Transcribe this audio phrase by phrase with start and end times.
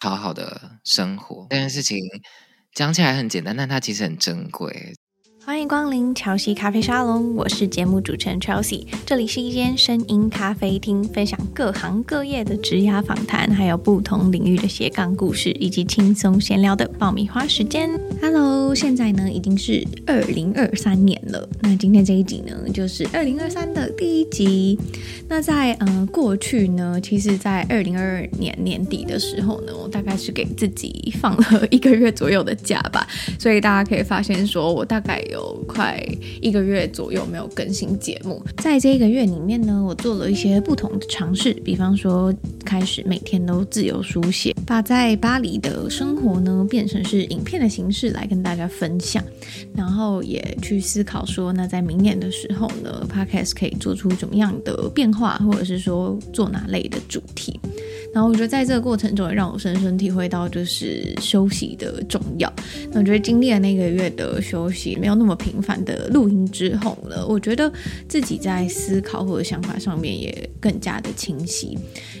[0.00, 1.46] 好好的生活。
[1.50, 1.98] 这件事情
[2.72, 4.94] 讲起来很简单，但它其实很珍贵。
[5.42, 17.90] 欢迎光临乔西咖啡沙龙，我是节目主持人 Chelsea，这里是一间声音咖啡厅，分享各行各业的职涯访谈，还有不同领域的斜杠故事，以及轻松闲聊的爆米花时间。
[18.20, 24.78] Hello，现在呢已经是二零二三年了，那今天这一集呢就是二零二三的第一集。
[25.26, 33.06] 那在呃过去呢，其实，在二零二二年年底的时候呢，我大概是给自己放了一个月左右的假吧，
[33.38, 35.50] 所以大家可以发现说我大概有。
[35.66, 36.02] 快
[36.40, 42.34] 一个月左右没有更新节目，在这一个月里面呢，我做了一些不同的尝试，比方说
[42.64, 49.22] 开始每天都自由书写，把在巴黎的生活呢变成是影片的形式来跟大家分享，
[49.74, 57.60] 然后也去思考说，那在明年的时候呢，Podcast 可以做出怎么样的变化，或者是说做哪类的主题。
[58.12, 62.52] 然后我觉得在这个过程中也让我深深体会到就是休息的重要。
[62.90, 67.72] 那我觉得经历了那个月的休息，没有那么频繁的录音之后呢，我觉得
[68.08, 71.78] 自己在思考或者想法上面也更加的清晰。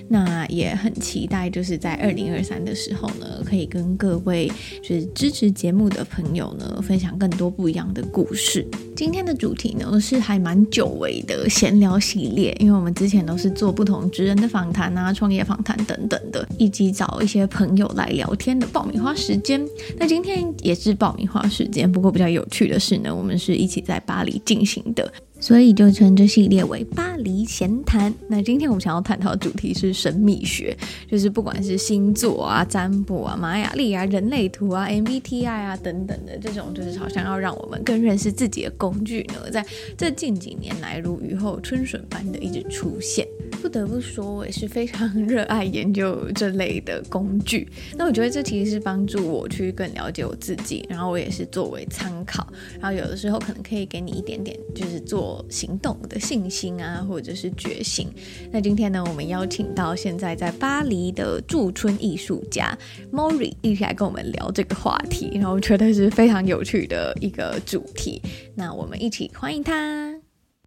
[0.08, 4.50] 那也很期待就是在二零二三的时候呢，可以跟各位
[4.82, 8.66] 就是支持节目的朋友呢，分享更多不一样的故事。
[8.96, 15.79] 今天的主题呢是还蛮久违的闲聊系列，因为我们之前都是做不同职人的访谈啊，创业访谈。
[15.84, 19.64] 等等的，以及找一些朋友来聊天的爆米花时间。
[19.98, 28.14] 那今天也是爆米花时间，不过比较有趣的是呢，我们是一起在巴黎进行的，所以就称这系列为巴黎闲谈。
[28.28, 30.76] 那今天我们想要探讨的主题是神秘学，
[31.10, 39.64] 就是不管是星座啊、占卜啊、玛雅历啊、人类图啊、MBTI 啊等等的这种，就是好像要让我们更认识自己的工具呢，在
[39.96, 43.26] 这近几年来如雨后春笋般的一直出现。
[43.62, 47.68] 不得不说，我也是非常热爱研究这类的工具。
[47.94, 52.46] 那我觉得这其实是帮助我去更了解我自己，然后我也是作为参考，
[52.80, 58.08] 然后有的时候可能可以给你一点点就是做行动的信心啊，或者是觉醒。
[58.50, 62.76] 那今天呢，我们邀请到现在在巴黎的驻村艺术家
[63.12, 68.20] Mori 一起来跟我们聊这个话题，然后我觉得是非常有趣的一个主题。
[68.54, 70.19] 那我们一起欢迎他。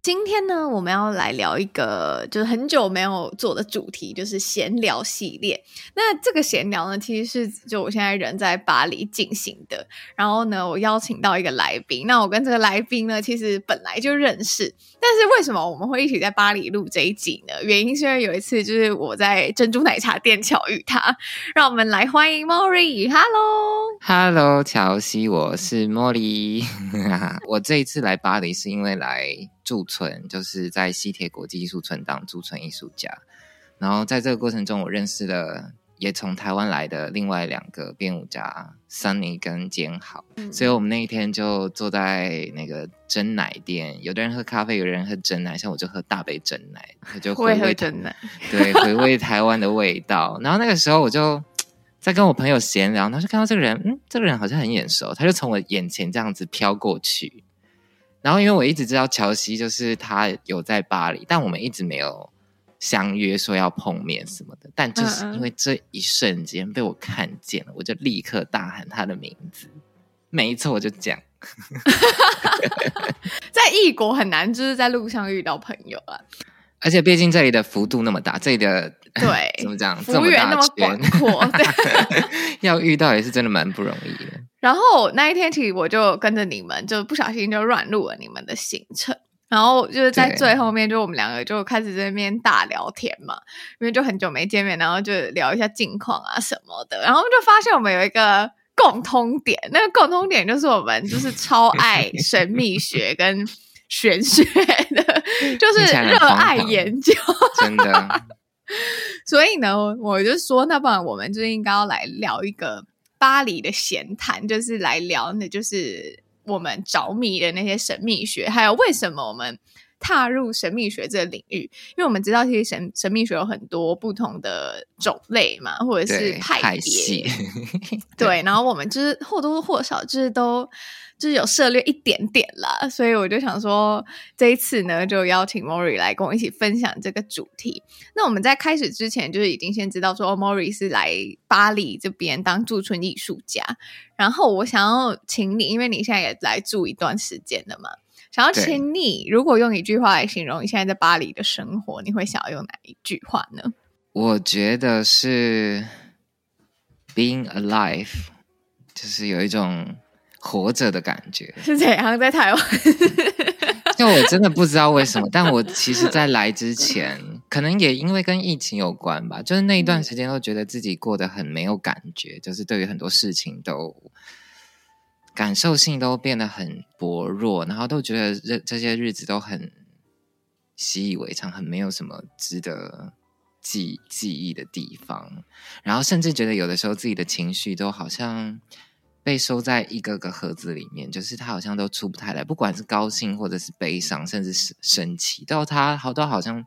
[0.04, 5.64] 今天呢，我们要来聊一个就是很久没有做的主题，就是闲聊系列。
[5.96, 9.86] 那这个闲聊呢，其实是就我现在人在巴黎进行的。
[10.14, 12.06] 然后呢，我邀请到一个来宾。
[12.06, 14.74] 那我跟这个来宾呢，其实本来就认识。
[15.04, 17.62] 但是为什么我们会一起在巴黎录这一集呢？
[17.62, 21.14] 原因是因为有一次就是我在珍珠奶茶店巧遇他。
[21.54, 23.10] 让我们来欢迎 Mori。
[23.10, 26.64] Hello，Hello，乔西，我是 Mori。
[27.46, 29.50] 我这一次来巴黎是因为来。
[29.64, 33.08] 驻村就是在西铁国际艺术村当驻村艺术家，
[33.78, 48.14] 然后在这个过程中，我认识了也从台湾来的另外两个编舞家 Sunny 跟坚豪，嗯、所以我们那一天就坐在那个珍奶店，有的人喝咖啡，有的人喝珍奶，像我就喝大杯珍奶，我就回味会喝珍奶，
[48.50, 50.38] 对，回味台湾的味道。
[50.42, 51.42] 然后那个时候我就
[52.00, 57.44] 在跟我朋友闲聊，然后就看到这个人，嗯，这个人好像很眼熟，他就从我眼前这样子飘过去。
[58.20, 62.30] 然后，因为我一直知道乔西就是他有在巴黎，但我们一直没有
[62.84, 64.68] 相约说要碰面什么的。
[64.74, 69.68] 但就是因为这一瞬间被我看见了，我就立刻大喊他的名字。
[70.28, 71.18] 没错，我就讲，
[73.50, 76.20] 在异国很难，就是在路上遇到朋友啊。
[76.80, 81.50] 而且毕竟这里的幅度那么大，这里的对 怎么讲，幅员那么广阔，
[82.60, 84.30] 要遇到也是真的蛮不容易的。
[84.60, 89.16] 然后那一天起，我就跟着你们，就不小心就乱入了你们的行程。
[89.54, 93.36] 然后就是在最后面，就我们两个就开始在那边大聊天嘛，
[93.78, 97.00] 因为就很久没见面，然后就聊一下近况啊什么的。
[97.02, 103.46] 然后就发现我们有一个共通点，那个共通点就是我们就是超爱 神秘学跟
[103.88, 104.42] 玄学
[104.90, 105.22] 的，
[105.60, 107.12] 就是热爱研究，
[107.60, 108.22] 真的。
[109.24, 112.84] 所以呢，我就说，那不然我们就应该要来聊一个。
[113.16, 119.58] 巴黎的闲谈，就是来聊，那就是我们着迷的那些神秘学，还有为什么我们
[119.98, 121.70] 踏入神秘学这个领域？
[121.96, 127.22] 因为我们知道，其实神神秘学有很多不同的种类嘛，或者是派别。
[128.16, 130.68] 对，对， 然后我们就是或多或少就是都。
[131.28, 134.04] 是有涉猎一点点啦，所以我就想说，
[134.36, 137.82] 这一次呢，就邀请 Mori 来跟我一起分享这个主题。
[138.14, 141.14] 那我们在开始之前，就是已经先知道说，哦，Mori 是来
[141.48, 143.64] 巴黎这边当驻村艺术家。
[144.16, 147.90] 然后我想要请你，因为你现在也来住一段时间了嘛，
[148.30, 153.72] 想要请你，如果用一句话来形容你现在在巴黎的生活，你会想要用哪一句话呢？
[154.12, 155.84] 我觉得是
[157.14, 158.28] being alive，
[158.94, 159.96] 就是有一种
[160.44, 161.52] 活着的感觉。
[161.62, 162.62] 是怎样在台湾？
[163.96, 173.94] 就我真的不知道为什么，但我其实，在来之前，可能也因为跟疫情有关吧，就是那一段时间都觉得自己过得很没有感觉，就是对于很多事情都
[175.34, 179.70] 感受性都变得很薄弱，然后都觉得这这些日子都很
[180.76, 183.12] 习以为常，很没有什么值得
[183.62, 185.44] 记记忆的地方，
[185.84, 188.60] 然后甚至觉得有的时候自己的情绪都好像。
[189.24, 196.62] 被收在一个个盒子里面，就是他好像都出不太来，不管是高兴或者是悲伤，甚至是生气，到他好多好像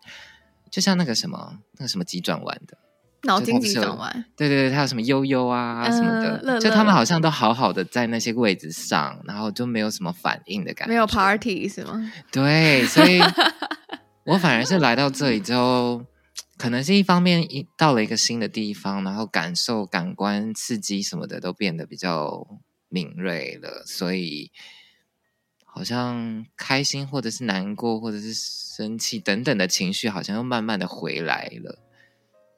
[0.72, 2.76] 就像那个什么那个什么急转弯的
[3.24, 12.12] 脑筋急转弯，对对对，他有什么悠悠啊、呃、什么的乐乐，就他们好像都好好的在那些位置上，然后就没有什么反应的感觉，没有 party 是吗？
[12.32, 13.22] 对，所以
[14.26, 16.04] 我反而是来到这里之后。
[16.58, 24.52] 可能是一方面，一到了一个新的地方，然后感受、感官刺激什么的都变得比较敏锐了，所以
[25.64, 31.80] 好像开心或者是难过或者是生气等等的情绪，好像又慢慢的回来了。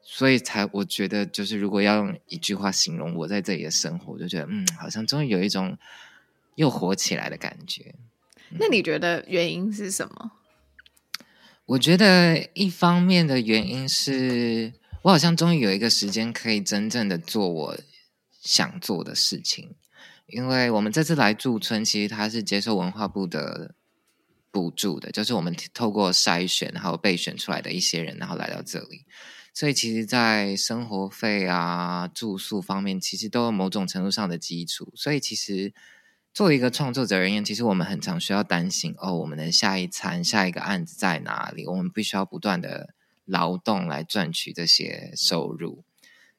[0.02, 5.76] 所以才我觉得，就是如果要用一句话形容我在这里的生活，我就觉得嗯，好像终于有一种
[6.54, 7.94] 又活起来的感觉。
[8.50, 8.56] 嗯。
[8.58, 10.32] 那你觉得原因是什么？
[11.70, 14.72] 我觉得一方面的原因是
[15.02, 17.78] 我好像终于有一个时间可以真正的做我
[18.42, 19.76] 想做的事情，
[20.26, 23.76] 因为我们这次来驻村，其实它是接受文化部的
[24.50, 29.04] 补助的，就是我们透过筛选然后被选出来的一些人，然后来到这里，
[29.54, 35.72] 所以其实，在生活费啊、住宿方面，其实都有某种程度上的基础，所以其实。
[36.32, 41.66] 作为一个创作者而言，其实我们很常需要担心哦，我们的下一餐、下一个案子在哪里？
[41.66, 42.94] 我们必须要不断的
[43.24, 45.84] 劳动来赚取这些收入。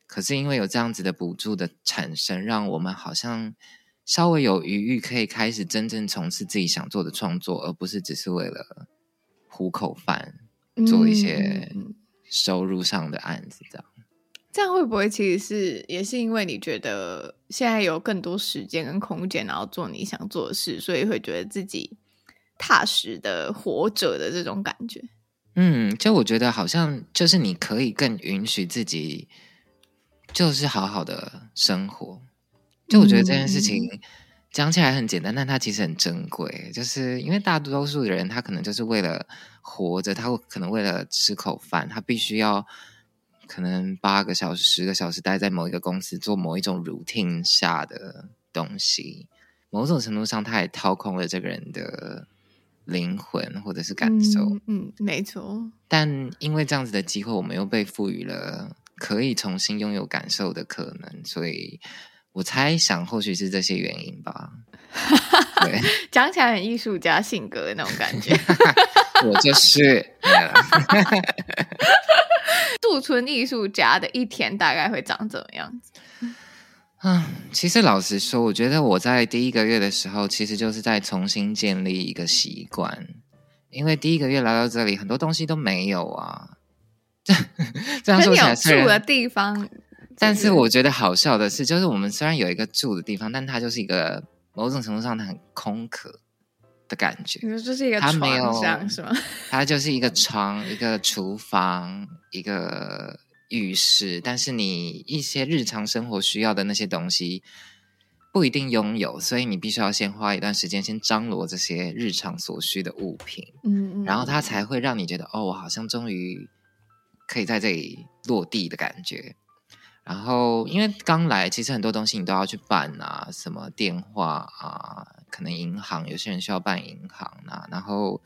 [0.08, 3.54] 可是因为有这样子的补助的产生，让我们好像
[4.06, 8.88] 稍微有余裕，可以开始真正从事自己想做的创作，而不是只是为了
[9.48, 10.36] 糊口饭，
[10.88, 11.72] 做一些
[12.24, 13.86] 收入上的案子这样。
[14.52, 21.98] 这样会不会其实是也是因为你觉得现在有更多时间跟空间，然后做你想做的事，所以会觉得自己
[22.58, 25.02] 踏实的活着的这种感觉？
[25.56, 29.30] 嗯，就我觉得好像就是你可以更允许自己，
[30.34, 32.22] 就是好好的生活。
[32.90, 34.02] 就我觉得这件事情
[34.52, 36.72] 讲起来很简单，但它其实很珍贵。
[36.74, 39.26] 就是因为大多数的人，他可能就是为了
[39.62, 42.68] 活着，他会可能为了吃口饭，他必须要。
[43.52, 49.28] 可能八个小时、十个小时待在某一个公司做某一种 routine 下的东西，
[49.70, 52.28] 某种程度上，他也掏空了这个人的
[52.86, 54.40] 灵魂或者是感受。
[54.40, 55.70] 嗯，嗯，没错。
[55.90, 61.82] 但因为这样子的机会，我们又被赋予了可以重新拥有感受的可能，所以
[62.32, 64.54] 我猜想，或许是这些原因吧。
[65.60, 68.34] 对，讲起来很艺术家性格的那种感觉。
[69.26, 70.06] 我就是。
[72.82, 75.92] 驻村艺术家的一天大概会长怎么样子？
[76.98, 83.08] 啊，其实老实说，我觉得我在第一个月的时候，其实就是在重新建立一个习惯。
[83.70, 86.58] 因为第一个月来到这里，很多东西都没有啊。
[87.24, 87.34] 这
[88.04, 89.70] 这样说起来，住的地方，
[90.18, 96.20] 但是我觉得好笑的是，就是我们虽然有一个住的地方，但它就是一个某种程度上它很空壳。
[96.92, 99.12] 的感觉，就是一个床，它没有是吗？
[99.50, 103.18] 它就是一个床，一个厨房，一个
[103.48, 107.42] 浴室，但是你一些日常生活需要的那些东西
[108.34, 116.50] 不一定拥有，所以你必须要先花一段时间先张罗这些日常所需的物品，嗯，嗯，然后它才会让你觉得哦，我好像终于
[117.26, 119.36] 可以在这里落地的感觉。
[120.04, 127.68] 然后，因为刚来，其实很多东西你都要去办啊，什么电话啊，可能银行有些人需要办银行啊。
[127.72, 128.22] 然后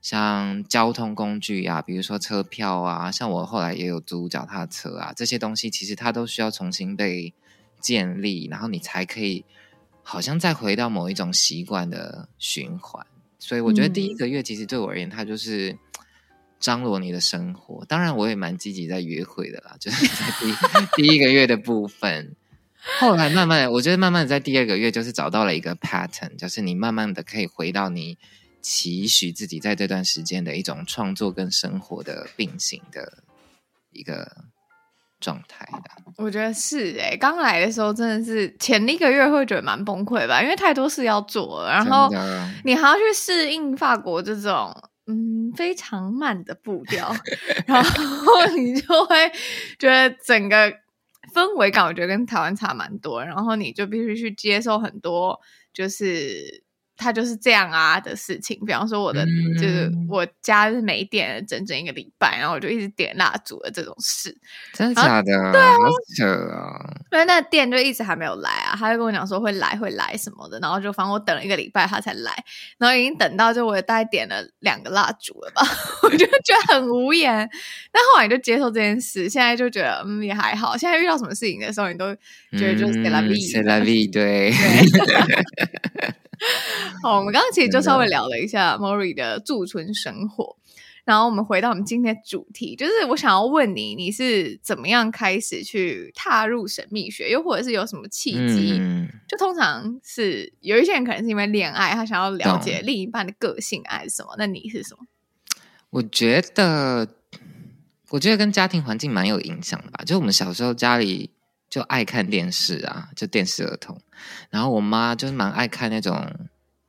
[0.00, 7.34] 像交通工具呀、啊，比如说车票啊，像我后来也有租脚踏车啊，这些东西其实它都需要重新被
[7.80, 9.44] 建立，然后你才可以
[10.02, 13.04] 好像再回到某一种习惯的循环。
[13.38, 15.76] 所以我觉得第一个月其实对我而言，它就是。
[16.60, 20.24] 张罗你的生活，当然我也蛮积极在约会的啦，就是在
[20.96, 22.34] 第 第一个月的部分，
[23.00, 28.18] 后来慢慢，我觉得慢慢在第二个月就是找到了一个 pattern，就是你慢慢的可以回到你
[28.60, 33.24] 期许自己在这段时间的一种创作跟生活的并行的
[33.92, 34.30] 一个
[35.18, 36.12] 状态的。
[36.16, 42.10] 我觉得是哎、欸，刚来的时候真的是前一个月会觉得蛮崩溃吧，因为太多事要做了，然后
[42.64, 44.72] 你还要去适应法国这种。
[45.06, 47.14] 嗯，非常慢的步调，
[47.68, 49.30] 然后你就会
[49.78, 50.72] 觉得整个
[51.32, 53.24] 氛围感，我觉得跟台湾差蛮多。
[53.24, 55.40] 然后你就必须去接受很多，
[55.72, 56.63] 就是。
[56.96, 64.36] 他就是这样啊的事情，比方说我的、嗯、就是我家是没电了整整一个礼拜，然后我就一直点蜡烛的这种事，
[64.72, 65.52] 真的假的？
[65.52, 65.78] 对啊，好
[66.16, 66.94] 扯啊！
[67.12, 72.32] 因为那电就一直还没有来啊，他就跟我讲说会来会来什么的，然后就反正我等了一个礼拜他才来，
[72.78, 75.62] 然后已经等到就我大概点了两个蜡烛了吧，
[76.04, 77.48] 我就觉得很无言。
[77.90, 80.76] 但后来就接受这件事，现在就觉得嗯也还好。
[80.76, 82.14] 现在遇到什么事情的时候，你都
[82.56, 84.34] 觉得就是 c'est la vie，c'est la vie，对。
[84.34, 84.52] 对
[87.02, 90.56] 好，我们刚刚其实就稍微聊了一下 Mori 的驻村生活，
[91.04, 98.78] 然后我们回到我们今天的主题，就是我想要问你，你是怎么样开始去踏入神秘学，又或者是有什么契机？
[98.80, 104.34] 嗯、就通常是有一些人可能是因为恋爱，他想要了解另一半的个性还是什么？
[104.38, 105.06] 那你是什么？
[105.90, 107.08] 我觉得，
[108.10, 110.02] 我觉得跟家庭环境蛮有影响的吧。
[110.04, 111.30] 就我们小时候家里。
[111.74, 114.00] 就爱看电视啊，就电视儿童。
[114.48, 116.24] 然后我妈就是蛮爱看那种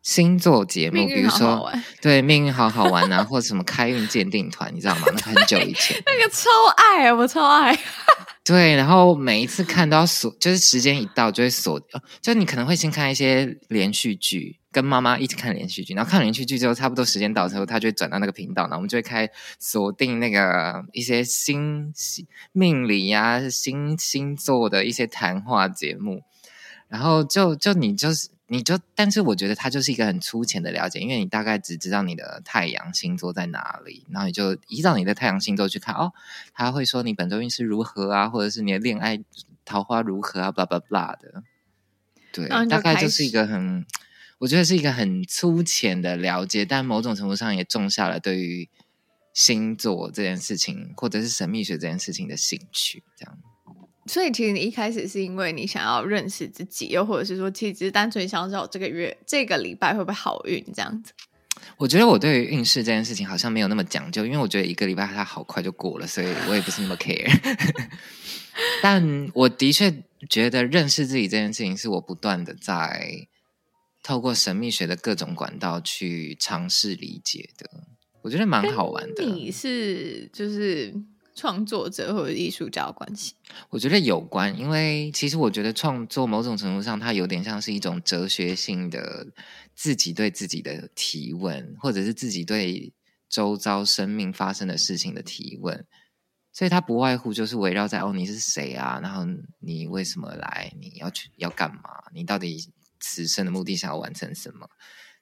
[0.04, 1.68] 星座节目，比如说
[2.00, 5.08] 对命运好好玩啊， 或者什么开运鉴定团，你知道吗？
[5.12, 7.75] 那很久以前， 那个超爱啊，我超爱。
[8.46, 11.82] 对，然后每一次看都要锁，就是时间一到就会锁。
[12.22, 21.94] 就你可能会先看一些连续剧，跟妈妈一起看连续剧，然后看连续剧之后，差不多时间到之后，他就会转到那个频道，然后我们就会开锁定那个一些星
[22.51, 26.24] 命理呀、啊、星星座的一些谈话节目，
[26.89, 28.27] 然后就就你就是。
[28.48, 36.13] 你就，但是我觉得它就是一个很粗浅的了解，因为你大概只知道你的太阳星座在哪里，然后你就依照你的太阳星座去看哦，
[36.53, 39.20] 他会说你本周运势如何啊，或者是你的恋爱
[39.65, 41.41] 桃花如何啊，blah blah blah 的，
[42.32, 43.84] 对，大概就是一个很，
[44.39, 48.70] 我觉得是一个很粗浅的了解，但某种程度上也种下了对于
[49.34, 53.38] 星座这件事情或者是神秘学这件事情的兴趣，这样。
[54.08, 61.12] 所以，其实你一开始是因为你想要认识自己，又或者是说，其实只是单纯想知道这个月、这个礼拜会不会好运这样子。
[61.77, 67.27] 我觉得我对于运势这件事情好像没有那么讲究，因为我觉得一个礼拜它好快就过了，所以我也不是那么 care。
[68.84, 69.92] 但我的确
[70.30, 73.27] 觉得认识自己这件事情，是我不断的在
[74.06, 77.68] 透过神秘学的各种管道去尝试理解的。
[78.22, 79.24] 我觉得蛮好玩的。
[79.26, 80.94] 你是就是。
[81.38, 83.34] 创作者或者艺术家的关系，
[83.70, 89.28] 我觉得有关，因为其实我觉得创作某种程度上，它有点像是一种哲学性的
[89.76, 92.94] 自己对自己的提问，或者是自己对
[93.28, 95.86] 周遭生命发生的事情的提问，
[96.54, 99.02] 所以它不外乎就是围绕在哦，你是谁啊？
[99.04, 99.26] 然后
[99.60, 100.72] 你为什么来？
[100.80, 101.90] 你要去要干嘛？
[102.14, 104.70] 你到底此生的目的想要完成什么？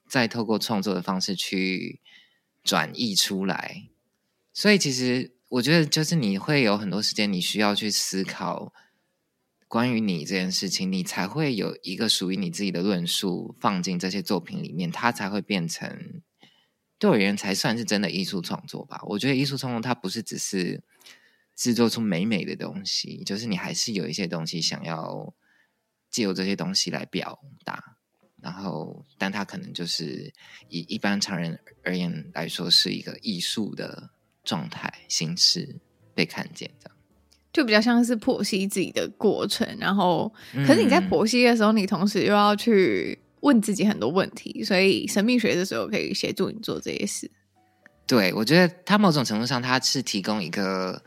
[0.08, 2.00] 再透过创作的方式去
[2.62, 3.88] 转译出来，
[4.52, 5.32] 所以其实。
[5.50, 8.72] 我觉得就是你会有很多时间，你需要去思考
[9.68, 16.22] 关于你这件事情，你才会有一个属于你自己的论述放进这些作品里面，它才会变成
[16.98, 19.00] 对我而言才算是真的艺术创作吧。
[19.04, 20.82] 我觉得艺术创作它不是只是
[21.54, 25.32] 制作出美美的东西，就是你还是有一些东西想要
[26.14, 27.96] 借由这些东西来表达，
[28.40, 30.32] 然后但它可能就是
[30.68, 34.10] 以一般常人而言来说是一个艺术的。
[34.46, 35.80] 状态形式
[36.14, 36.96] 被看见，这样
[37.50, 39.66] 就比较像是剖析自己的过程。
[39.80, 40.30] 然后，
[40.66, 47.30] 可是你在剖析的时候，嗯、你同时又要去问自己很多问题，所以神秘学的时候可以协助你做这些事。
[48.06, 51.02] 对，我觉得它某种程度上，它是提供一个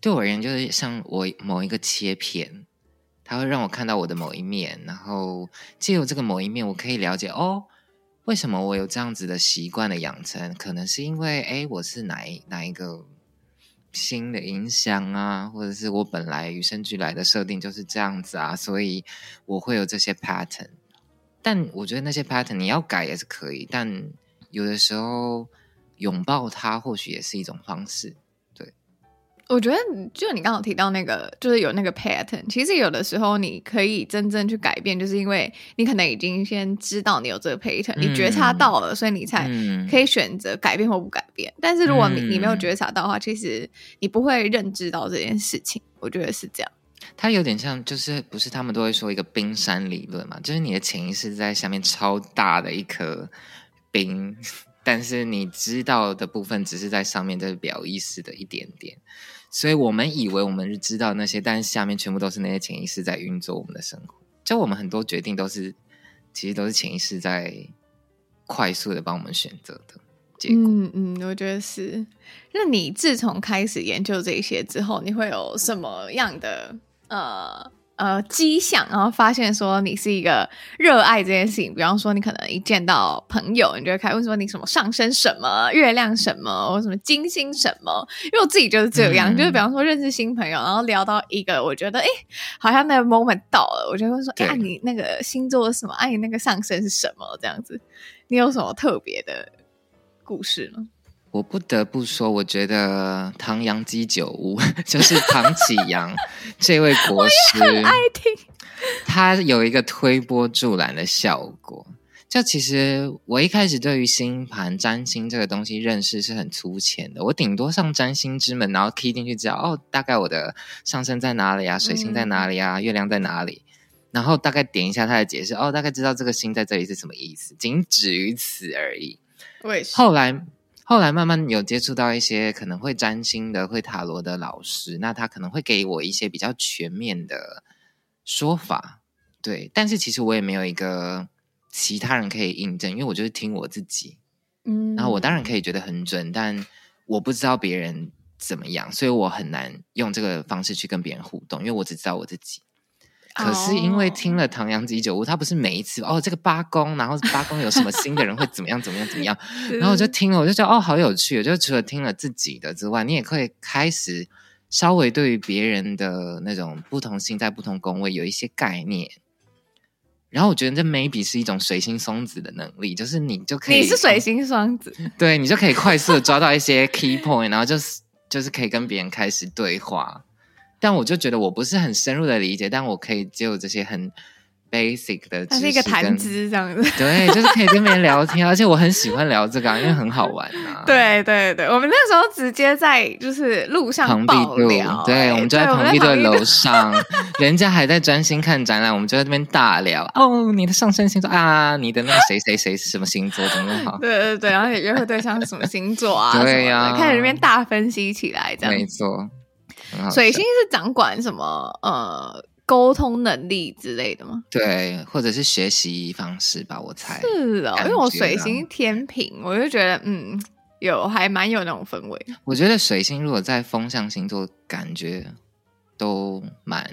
[0.00, 2.64] 对我而言，就是像我某一个切片，
[3.32, 5.48] 它会让我看到我的某一面，然后
[5.78, 7.64] 借由这个某一面，我可以了解哦。
[8.26, 10.52] 为什么我有这样子的习惯的养成？
[10.52, 13.06] 可能是因为，哎，我是哪一哪一个
[13.90, 19.02] 新的影响啊，或者是我本来与生俱来的设定就是这样子啊，所以
[19.46, 20.68] 我会有这些 pattern。
[21.40, 24.10] 但我觉得那些 pattern 你要改也是可以，但
[24.50, 25.48] 有的时候
[25.96, 28.14] 拥抱它或许也是一种方式。
[29.52, 29.76] 我觉得，
[30.14, 32.42] 就你刚刚提到那个，就是有那个 pattern。
[32.48, 39.46] 其实有的时候，你可以真正去改变，就是因为你可能已经先知道你有这个 pattern，你觉察到了，嗯、所以你才
[39.90, 41.52] 可以选择改变或不改变。
[41.56, 43.68] 嗯、但是如果你你没有觉察到的话，其实
[43.98, 45.82] 你不会认知到这件事情。
[46.00, 46.72] 我觉得是这样。
[47.14, 50.40] 它有点像，就是不是他们都会说一个冰山理论嘛？
[50.42, 53.28] 就是你的潜意识在下面超大的一颗
[53.90, 54.34] 冰，
[54.82, 58.96] 但是你知道的部分只是在上面，这是表意识的一点点。
[59.52, 64.14] 所以我们以为我们是知道那些，但是下面全部都是那些潜意识在运作我们的生活。
[64.42, 65.74] 就我们很多决定都是，
[66.32, 67.54] 其实都是潜意识在
[68.46, 70.00] 快速的帮我们选择的
[70.38, 70.64] 结果。
[70.64, 72.04] 嗯嗯，我觉得是。
[72.52, 76.74] 那你自从开始研究这些之后，你会有什么样的
[77.08, 77.70] 呃。
[77.96, 81.72] 呃，迹象，然后发现说你是一个热爱这件事情。
[81.74, 88.04] 比方说，你可能一见到朋友，你就会开始问说你什么上升什么，月亮什么，或什么金星什么。
[88.24, 92.06] 因为我自己就是这样，嗯、就是比方说认识新朋友，然后聊到一个，我觉得哎，
[92.58, 95.92] 好像那个 moment 到了，我就会说，哎，啊、你那个星座是什么？
[95.94, 97.38] 哎、啊，你那个上升是什么？
[97.40, 97.80] 这样子，
[98.28, 99.52] 你有什么特别的
[100.24, 100.88] 故事吗？
[101.32, 106.14] 我不得不说，我觉得唐扬鸡酒屋就是唐启阳
[106.58, 108.30] 这位国 师，很爱听。
[109.06, 111.86] 他有一个推波助澜的效果。
[112.28, 123.62] 就其实我一开始对于星盘占星这个东西认识是很粗浅的，我顶多上占星之门，然后 key 进去知道哦，大概我的上升在哪里啊，水星在哪里啊，嗯、月亮在哪里，
[124.10, 129.18] 然后大概点一下他的解释，哦，大概知道这个星在这里是什么意思，仅止于此而已。
[129.94, 130.44] 后来。
[130.84, 137.62] 后来慢慢有接触到一些可能会占星的、会塔罗的老师，那他可能会给我一些比较全面的
[138.24, 139.00] 说法，
[139.40, 139.70] 对。
[139.72, 141.28] 但是其实我也没有一个
[141.70, 144.18] 其他人可以印证，因为我就是听我自己，
[144.64, 144.96] 嗯。
[144.96, 146.66] 然后我当然可以觉得很准，但
[147.06, 152.60] 我不知道别人怎么样，所以我很难用这个方式去跟别人互动，因为我只知道我自己。
[153.34, 159.36] 可是因为听了唐阳鸡酒屋，他不是每一次哦，这个八宫，然后八宫有什么新的人会怎么样怎么样怎么样，
[159.80, 161.42] 然后我就听了，我就觉得哦，好有趣。
[161.42, 164.28] 就除了听了自己的之外，你也可以开始
[164.68, 169.08] 稍微对于别人的那种不同星在不同宫位有一些概念。
[170.28, 180.24] 然后我觉得这 maybe 是一种水星双子的能力，就是你就可以，你是水星双子，对，你就可以快速的抓到一些 key point，然后就是就是可以跟别人开始对话。
[180.82, 184.10] 但我就觉得我不是很深入的理解，但我可以就这些很
[184.68, 190.82] basic 的它是一个谈资这样子， 对，就是可以跟别人聊天，而且我很喜欢聊这个，因为很好玩啊。
[190.88, 196.92] 对对对，我们那时候直接在就是路上爆聊，对，我们就在旁壁的楼 上，
[197.38, 200.10] 人家还在专心看展览，我们就在那边大聊。
[200.14, 203.98] 哦，你的上升星座啊，你的那个谁谁谁是什么星座，怎么好？
[204.00, 206.42] 对对对，然后你约会对象是什么星座啊？
[206.42, 209.28] 对呀，开始那边大分析起来，这样没错。
[210.10, 211.78] 水星是掌管什么？
[211.82, 214.42] 呃，沟通能力之类的吗？
[214.50, 217.74] 对，或者是学习方式吧，我猜是哦。
[217.84, 220.40] 因为我水星天平，我就觉得嗯，
[220.78, 222.26] 有还蛮有那种氛围。
[222.44, 225.26] 我觉得水星如果在风象星座，感觉
[225.98, 226.88] 都蛮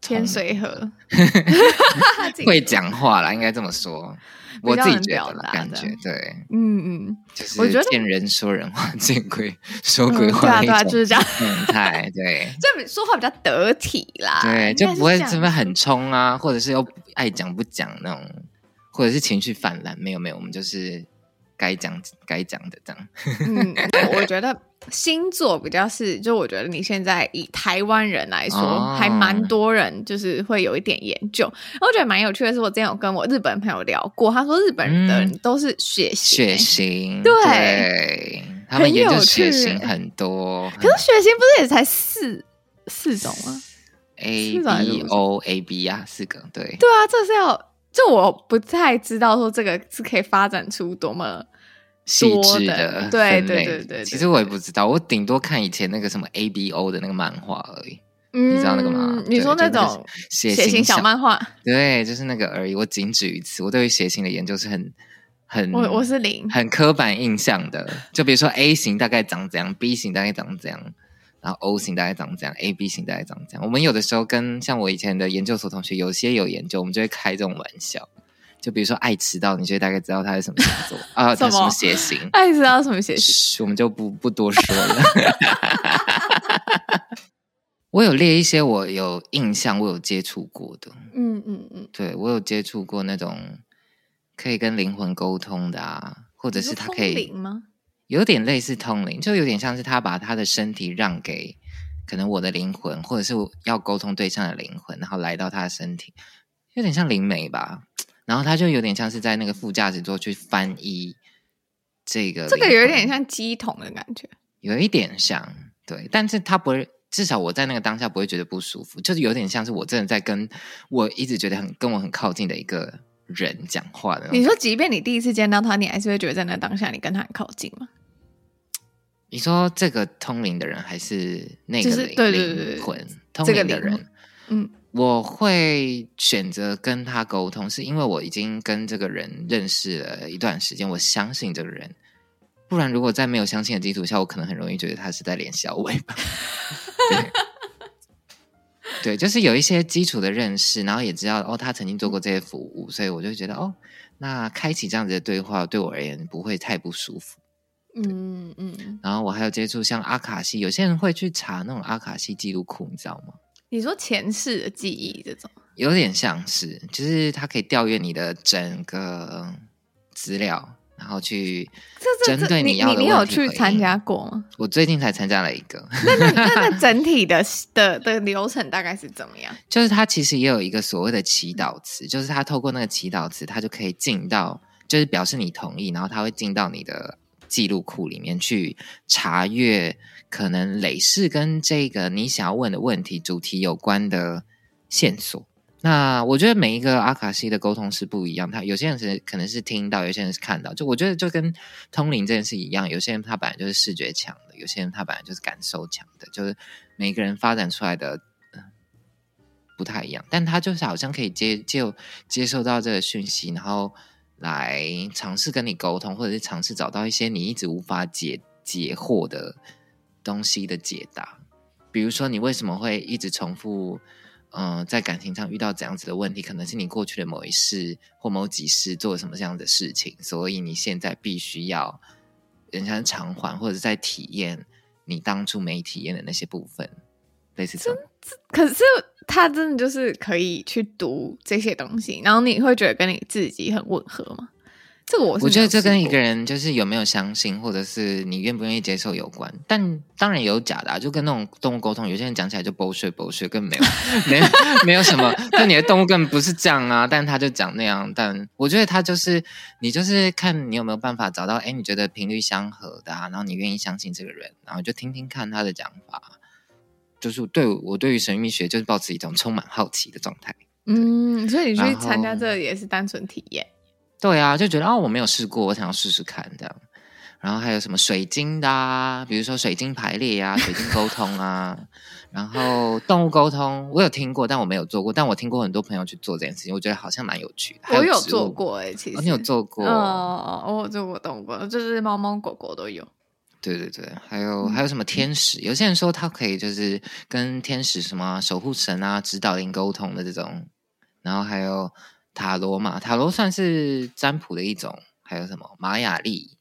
[0.00, 0.90] 天水和，
[2.46, 4.16] 会讲话啦，应该这么说。
[4.62, 18.44] 我自己觉得的感觉，对，嗯嗯，就是我觉得见人说人话， 见鬼说鬼话，对啊对啊，就是这样状态，对，这说话比较得体啦，对，就不会这么很冲啊，或者是又爱讲不讲那种，
[18.92, 21.04] 或者是情绪泛滥，没有没有，我们就是。
[21.56, 23.08] 该讲该讲的这样，
[23.46, 23.74] 嗯，
[24.12, 24.56] 我觉得
[24.90, 31.46] 星座比较是，就我觉得你现在以台湾人来说，哦、还蛮多人就是会有一点研究。
[31.80, 40.70] 我觉得蛮有趣的是，我之前有跟我日本朋友聊过，他说日本人的人都是血型，血型对，对他们研究血型很多。
[40.80, 42.44] 可是血型不是也才四
[42.88, 43.62] 四种吗
[44.16, 47.73] ？A B O A B 啊，四个，对，对啊，这是要。
[47.94, 51.40] 就我不太知道说这个是可以发展出多么
[52.04, 54.04] 细致的，对对对对。
[54.04, 58.00] 其实我也不知道，我顶多看以前那个什么 A B O 的那个漫画而已。
[58.36, 59.22] 嗯你知道那个吗？
[59.28, 61.40] 你说那种血型小漫画？
[61.62, 62.74] 对，就是那个而已。
[62.74, 63.62] 我仅止于此。
[63.62, 64.92] 我对于血型的研究是很
[65.46, 67.88] 很我我是零，很刻板印象的。
[68.12, 70.94] 就比如说 A 型大概长怎样，B 型大概长怎样。
[71.44, 73.62] 然后 O 型大概长这样，A B 型大概长这样。
[73.62, 78.08] 我们有的时候跟像我以前的研究所同学，有些有研究，我们就会开这种玩笑。
[78.62, 82.18] 就比如说爱迟到，你就大概知道他是什么星座啊， 他什么血型？
[82.32, 83.62] 爱迟到什么血型？
[83.62, 85.02] 我们就不不多说了。
[87.92, 90.90] 我有列一些我有印象，我有接触过的。
[91.12, 93.58] 嗯嗯嗯，对，我有接触过那种
[94.34, 97.64] 可以跟灵魂沟通的啊，或者是他可以吗？
[98.06, 101.56] 有点类似通灵，就有点像是他把他的身体让给
[102.06, 106.12] 可能我的灵魂，或者是要沟通对象的灵魂，然后来到他的身体，
[106.74, 107.84] 有点像灵媒吧。
[108.26, 111.16] 然后他就有点像是在那个副驾驶座去翻译
[112.04, 114.28] 这个，这个有点像鸡桶的感觉，
[114.60, 115.54] 有一点像，
[115.86, 116.08] 对。
[116.12, 120.48] 但是他不会，至少我在那个当下不会觉得不舒服，就是有点像是我真的在跟
[120.90, 123.00] 我一直觉得很跟我很靠近的一个。
[123.26, 127.88] 人讲话的，你说，即便你第一次见到他，你还是会觉得在那当下你跟他很靠近吗？
[129.34, 134.06] 你说这个通灵的人还是那个灵、就是、对对对对灵魂通灵的人？
[134.46, 141.96] 嗯，我会选择跟他沟通，是因为我已经跟这个人认识了一段时间，我相信这个人。
[142.68, 146.14] 不然，如果在没有相信的基础下，我可能很容易觉得他是在连小尾巴。
[147.10, 147.32] 对
[149.02, 153.74] 对，就是有一些基础的认识，然后也知道哦，他曾经做过这些服务，所以我就觉得哦，
[154.18, 157.40] 那开启这样子的对话对我而言不会太不舒服。
[157.94, 158.98] 嗯嗯。
[159.02, 163.34] 然后我还有接触像阿卡西，有些人会去查那种阿卡西记录库，你知道吗？
[163.70, 169.54] 你说前世的记忆这种，有点像是，就是它可以调阅你的整个
[170.12, 170.76] 资料。
[170.96, 171.68] 然后去
[172.24, 174.44] 针对你要的你有去参加过吗？
[174.56, 175.86] 我最近才参加了一个。
[175.90, 179.54] 那那那 那整体的的的流程大概是怎么样？
[179.68, 187.18] 就是它其实也有一个所谓的祈祷词，就是他透过那个祈祷词，他就可以进到，就是表示你同意，然后他会进到你的
[187.54, 189.96] 记录库里面去查阅，
[190.28, 194.42] 可能累世跟这个你想要问的问题主题有关的
[194.88, 195.46] 线索。
[195.80, 200.74] 那我觉得每一个阿卡西的沟通是不一样，他有些人是可能是听到，有些人是看到。
[200.74, 201.54] 就我觉得就跟
[201.92, 206.56] 通灵这件事一样，有些人他本来就是视觉强的，有些人他本来就是感受强的，就是
[206.96, 208.20] 每个人发展出来的
[209.78, 210.24] 不太一样。
[210.28, 211.94] 但他就是好像可以接就
[212.26, 213.94] 接受到这个讯息，然后
[214.38, 219.56] 来尝试跟你沟通，或者是尝试找到一些你一直无法解解惑的
[220.22, 221.38] 东西的解答。
[221.90, 224.00] 比如说，你为什么会一直重复？
[224.56, 232.00] 嗯、在感情上遇到这样子的问题，可能是你过去的某一世或某几世做了什么这样的事情，所以你现在必须要
[232.70, 234.64] 人家偿还，或者在体验
[235.06, 236.88] 你当初没体验的那些部分，
[237.56, 238.00] 类似这种。
[238.46, 238.84] 可是
[239.26, 244.48] 他真的就是可以去读这些东西，然后你会觉得跟你自己很吻合吗？
[245.06, 249.52] 这个我是，我觉得这跟一个人就是有没有相信，或者是你愿不愿意接受有关。
[249.66, 253.84] 但当然也有假的啊，就跟那种动物沟通，有些人讲起来就 bullshit bullshit，根本没有
[254.26, 254.46] 没有
[254.86, 257.06] 没有什么，就你的动物根本不是这样啊。
[257.06, 259.44] 但他就讲那样，但我觉得他就是
[259.80, 266.22] 你就是看你有没有办法找到，哎，你觉得频率相合的啊，然后你愿意相信这个人，然后就听听看他的讲法。
[267.24, 270.54] 就是对我对于神秘学就是保持一种充满好奇的状态。
[270.84, 273.66] 嗯，所以你去参加这个也是单纯体验。
[274.20, 276.76] 对啊，就觉得哦，我没有试过，我想要试试看这样。
[277.40, 281.78] 然后还有什么水晶的啊，比如说水晶排列啊，水晶沟通啊。
[282.30, 285.10] 然后动物沟通，我有听过，但我没有做过。
[285.10, 287.96] 但我听过很多朋友去做这件事情，我觉得好像蛮有趣的。
[287.96, 289.86] 我有做过哎、欸，其实、哦、你有做过？
[289.86, 293.06] 哦，我有做过动物沟通，就是猫猫狗狗都有。
[293.64, 295.58] 对对对，还有还有什么天使？
[295.60, 300.68] 有些人说他可以就是跟天使什么守护神啊、指导灵沟通的这种。
[301.22, 301.90] 然后还有。
[302.36, 306.58] 塔罗嘛，塔罗算是占卜的一种，还有什么玛雅历？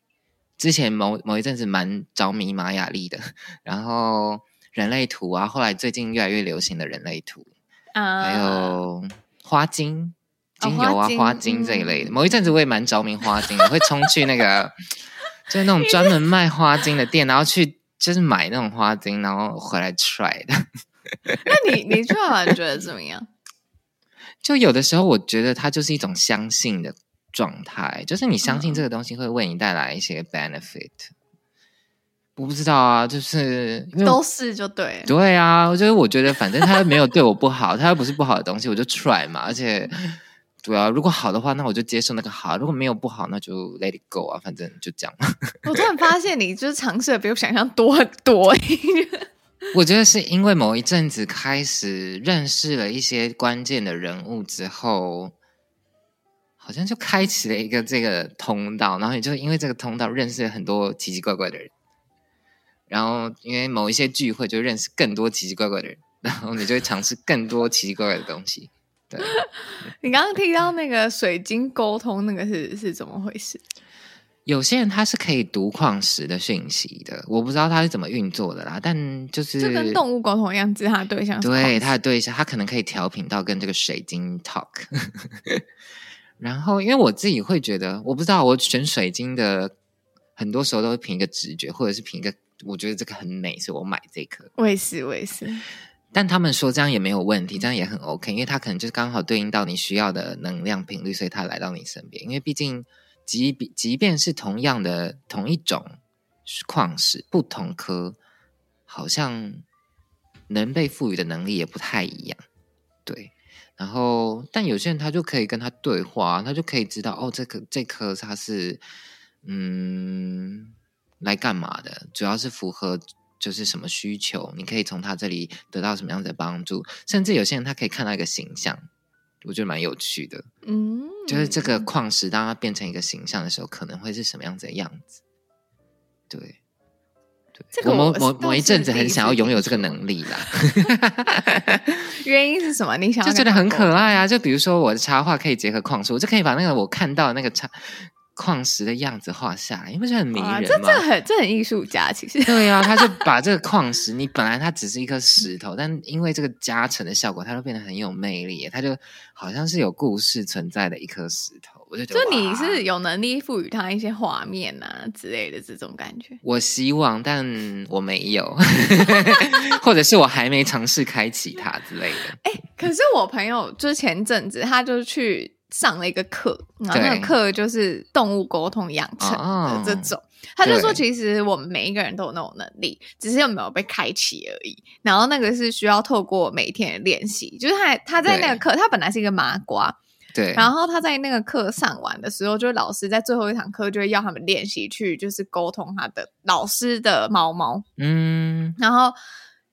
[0.56, 3.20] 之前某某一阵子蛮着迷玛雅历的，
[3.64, 7.48] 然后人类图啊，后来最近越来越流行的人类图，
[7.96, 9.04] 啊，还有
[9.42, 10.14] 花精、
[10.60, 12.12] 精油啊、哦、花精，花精这一类的。
[12.12, 14.72] 某一阵子我也蛮着迷花精我，会冲去那个
[15.54, 20.56] 就是那种专门卖花精的店，然后去就是买那种花精，然后回来 try 的。
[21.46, 23.28] 那你你 try 完觉得怎么样？
[24.42, 26.96] 就有的时候，我觉得它就是一种相信的
[27.32, 30.90] 状态，就是你相信这个东西会为你带来一些 benefit。
[31.12, 39.42] 嗯、我不知道啊，就是都是就对，对啊，我觉得我觉得反正它没有对我不好，它又不是不好的东西，我就 try 嘛。
[39.42, 39.88] 而且，
[40.64, 45.14] 对啊，如果好的话，那我就接受那个好；如果没有不好，那就 let it go 啊，反正就这样。
[45.70, 48.56] 我突然发现，你就是尝试的比我想象多很多。
[49.76, 55.34] 我觉得是因为某一阵子开始认识了一些关键的人物之后，
[56.56, 61.70] 好像就开启了一个这个通道，然后也就因为这个通道认识了很多奇奇怪怪的人，
[62.88, 68.70] 然后因为某一些聚会就认识更多奇奇怪怪的人，然后你就会尝试更多奇奇怪怪的东西。
[69.18, 69.26] 对，
[70.02, 73.60] 你刚刚提到那个水晶沟通，那个是是怎么回事？
[74.46, 78.78] 有些人他是可以读矿石的讯息的，我不知道他是怎么运作的啦。
[78.82, 84.68] 但就是就跟动物沟通一样，是他的对象，对他的对象，他可能可以调频到跟这个水晶 talk。
[86.40, 89.78] 然后，因为我自己会觉得，我不知道我选水晶的
[90.34, 92.34] 很多时候都是凭一个直觉，或者是凭一个
[92.66, 94.52] 我觉得这个很美，所以我买这颗。
[94.56, 95.46] 我也是，我也是。
[96.14, 102.24] 但他们说这样也没有问题，这样也很 OK，因为他可能就是刚好对应到你需要的能量频率，所以他来到你身边。
[102.24, 102.86] 因为毕竟。
[103.26, 105.98] 即便即便是同样的同一种
[106.68, 108.16] 矿石，不同颗，
[108.84, 109.54] 好像
[110.50, 112.38] 能被赋予的能力也不太一样，
[113.06, 113.32] 对。
[113.78, 118.78] 然后，但有些人他就可以跟他对话，他就可以知道哦，这颗这颗它是
[119.48, 120.74] 嗯
[121.20, 122.08] 来干嘛的？
[122.14, 123.00] 主要是符合
[123.44, 124.54] 就是什么需求？
[124.56, 126.86] 你可以从他这里得到什么样子的帮助？
[127.06, 128.80] 甚至有些人他可以看到一个形象。
[129.46, 135.22] 我觉得蛮有趣的，嗯，就是这个矿石当它变成一个形象的时候，可能会是什么样子的样子？
[136.30, 136.62] 对，
[137.70, 140.40] 这个我某某某一阵子很想要拥有这个能力啦。
[142.24, 142.96] 原因是什么？
[142.96, 144.26] 你想要就觉得很可爱啊！
[144.26, 147.70] 就比如说我的插画可以结合矿石，我就可以把那个我看到的那个插
[148.36, 150.60] 矿石的样子画下来，你不觉得很迷人吗？
[150.62, 158.98] 这这很这很艺术家，其实对啊，他就把这个 矿石，你本来它只是一颗石头，但因为这个加成的效果，它就变得很有魅力，它就
[159.34, 161.86] 好像是有故事存在的一颗石头。
[161.92, 166.36] 我就觉得，就你是有能力赋予它一些画面啊之类的这种感觉。
[166.42, 167.46] 我希望，但
[167.88, 168.58] 我没有，
[169.84, 172.18] 或者是我还没尝试开启它之类的。
[172.44, 175.56] 哎、欸，可是我朋友就前阵子他就去。
[175.74, 180.22] 上了一个课，然后那个课就是动物沟通养成的这种。
[180.56, 184.78] 他就说，其实我们每一个人都有那种能力，只是有没有被开启而已。
[185.02, 187.58] 然后那个是需要透过每天的练习。
[187.58, 189.92] 就是他他在那个课，他本来是一个麻瓜，
[190.36, 190.54] 对。
[190.54, 197.82] 然后他在那个课上完的时候，就是老师在最后一堂课就会要他们练习去，就是沟通他的老师的猫猫。
[197.98, 198.76] 嗯。
[198.78, 199.12] 然后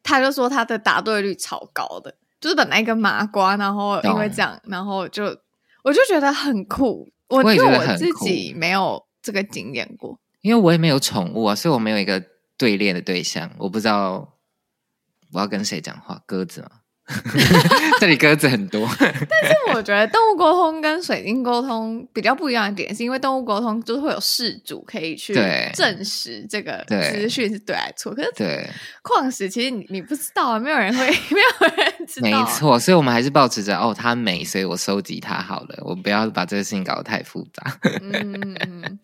[0.03, 5.37] 他就说他的答对率超高的，就是本来一个麻瓜，然后因为这样，然后就。
[5.83, 12.23] 我就觉得很酷，我觉得我自己没有这个经验过，因为我也没有宠物啊，所以我没有一个
[12.57, 14.37] 对练的对象，我不知道
[15.33, 16.80] 我要跟谁讲话，鸽子吗？
[17.99, 25.35] 这里鸽子很多，但是我觉得动物沟通跟水晶沟通比较不一样的点，是因为动物沟通就是会有事主可以去
[25.75, 28.15] 证实这个资讯是对还是错。
[28.15, 28.69] 可是对
[29.03, 32.29] 矿石，其实你你不知道啊，没有人会， 没有人知道。
[32.29, 37.79] 没错，所以我们还是保持着哦，它美，所以我收集它好了，我不要把这个事情搞得太复杂。
[38.01, 38.99] 嗯嗯。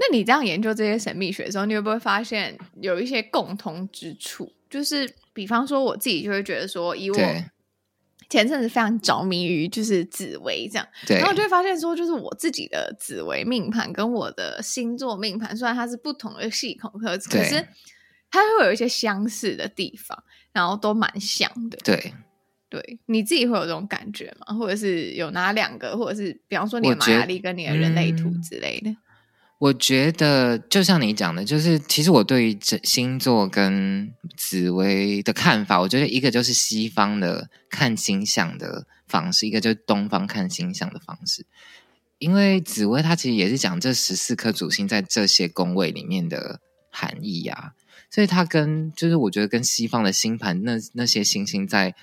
[0.00, 4.52] 那你这样研究这些神秘学的时候，你会不会发现有一些共通之处？
[4.70, 5.12] 就是。
[5.34, 7.16] 比方说，我自己就会觉得说，以我
[8.28, 17.64] 前阵子非常着迷于就是紫薇这样，然后我就会发现说，就是我自己的紫薇命盘跟我的星座命盘，虽然它是不同的系统，可可是
[18.32, 20.20] 它会有一些相似的地方，
[20.52, 21.78] 然后都蛮像的。
[21.84, 22.12] 对，
[22.68, 24.56] 对，你自己会有这种感觉吗？
[24.56, 28.90] 或者是有哪两个，或者是比方说你的玛雅历跟你的人类图之类的？
[29.58, 41.44] 我觉得就像你讲的，就是其实我对于这星座跟紫微的看法，我觉得一个就是西方的看星象的方式，一个就是东方看星象的方式。
[42.18, 47.74] 因为紫微它其实也是讲这十四颗主星在这些宫位里面的含义呀，
[48.10, 51.94] 所以它跟就是我觉得跟西方的星盘那那些星星在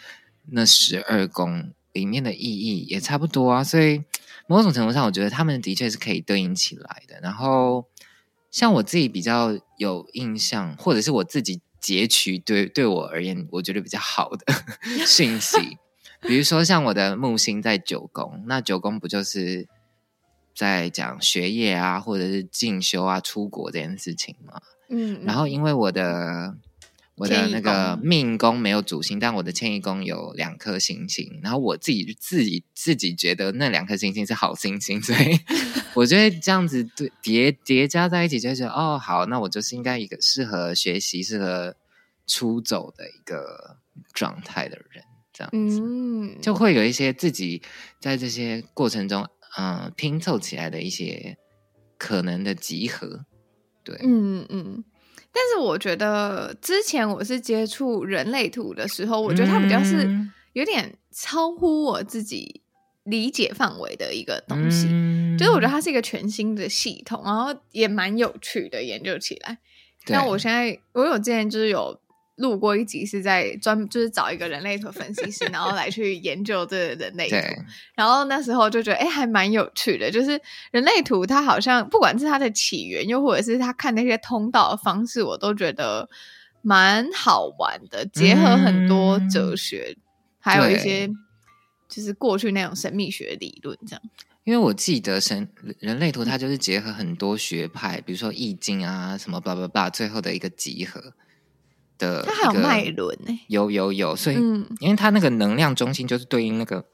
[0.51, 4.03] 那十二宫里面的意义也差不多啊，所以。
[4.47, 7.19] 某种程度上，我觉得他们的确是可以对应起来的。
[7.19, 7.87] 然后，
[8.51, 14.45] 像我自己比较有印象，或者是我自己截取对对我而言，我觉得比较好的
[15.07, 15.79] 讯息，
[16.21, 19.67] 比如说像我的木星在九宫，那九宫不就是
[20.55, 24.61] 在讲学业啊，或者是进修啊、出国这件事情吗？
[24.89, 26.55] 嗯，然后因为我的。
[27.15, 31.39] 我的那个命宫没有主星，但我的迁移宫有两颗星星。
[31.41, 35.39] 然后我自己自己自己觉得那两颗星星是好星星，所以
[35.95, 41.75] 我觉得这样子对叠叠加在一起，就觉得哦，好，那我就是应该一个适合学习、适合
[42.27, 43.77] 出走的一个
[44.13, 47.61] 状态的人，这样子，嗯，就会有一些自己
[48.01, 49.25] 在这些过程中，
[49.57, 51.37] 嗯、呃，拼凑起来的一些
[51.97, 53.25] 可能的集合，
[53.85, 54.83] 对，嗯嗯。
[55.31, 60.07] 但是我觉得之前我是接触人类图的时候，我觉得它比较是
[60.53, 62.61] 有点超乎我自己
[63.03, 69.57] 理解范围的一个东西，嗯、就是我觉得它是一个全新的系统，然后也蛮有趣的研究起来。
[70.07, 71.99] 那我现在我有之前就是有。
[72.37, 77.35] 录过一集是在专就是找一个人类图分析师，然后来去研究这个人类图。
[77.35, 77.57] 对
[77.95, 80.11] 然后那时候就觉得，哎，还蛮有趣的。
[80.11, 80.39] 就是
[80.71, 86.09] 人类图，它好像不管是它的起源，又或者是他看那些通道的方式，我都觉得
[86.61, 88.05] 蛮好玩的。
[88.07, 90.01] 结合很多哲学，嗯、
[90.39, 91.09] 还有一些
[91.87, 94.01] 就是过去那种神秘学理论，这样。
[94.43, 95.47] 因为我记得神
[95.79, 101.13] 人类图，它就是结合很多学派，比如说易经啊，什么巴拉巴拉，最后的一个集合。
[101.97, 106.85] 的它还有脉轮呢，有有有，所以、嗯、因为它那个能量中心就是对应那个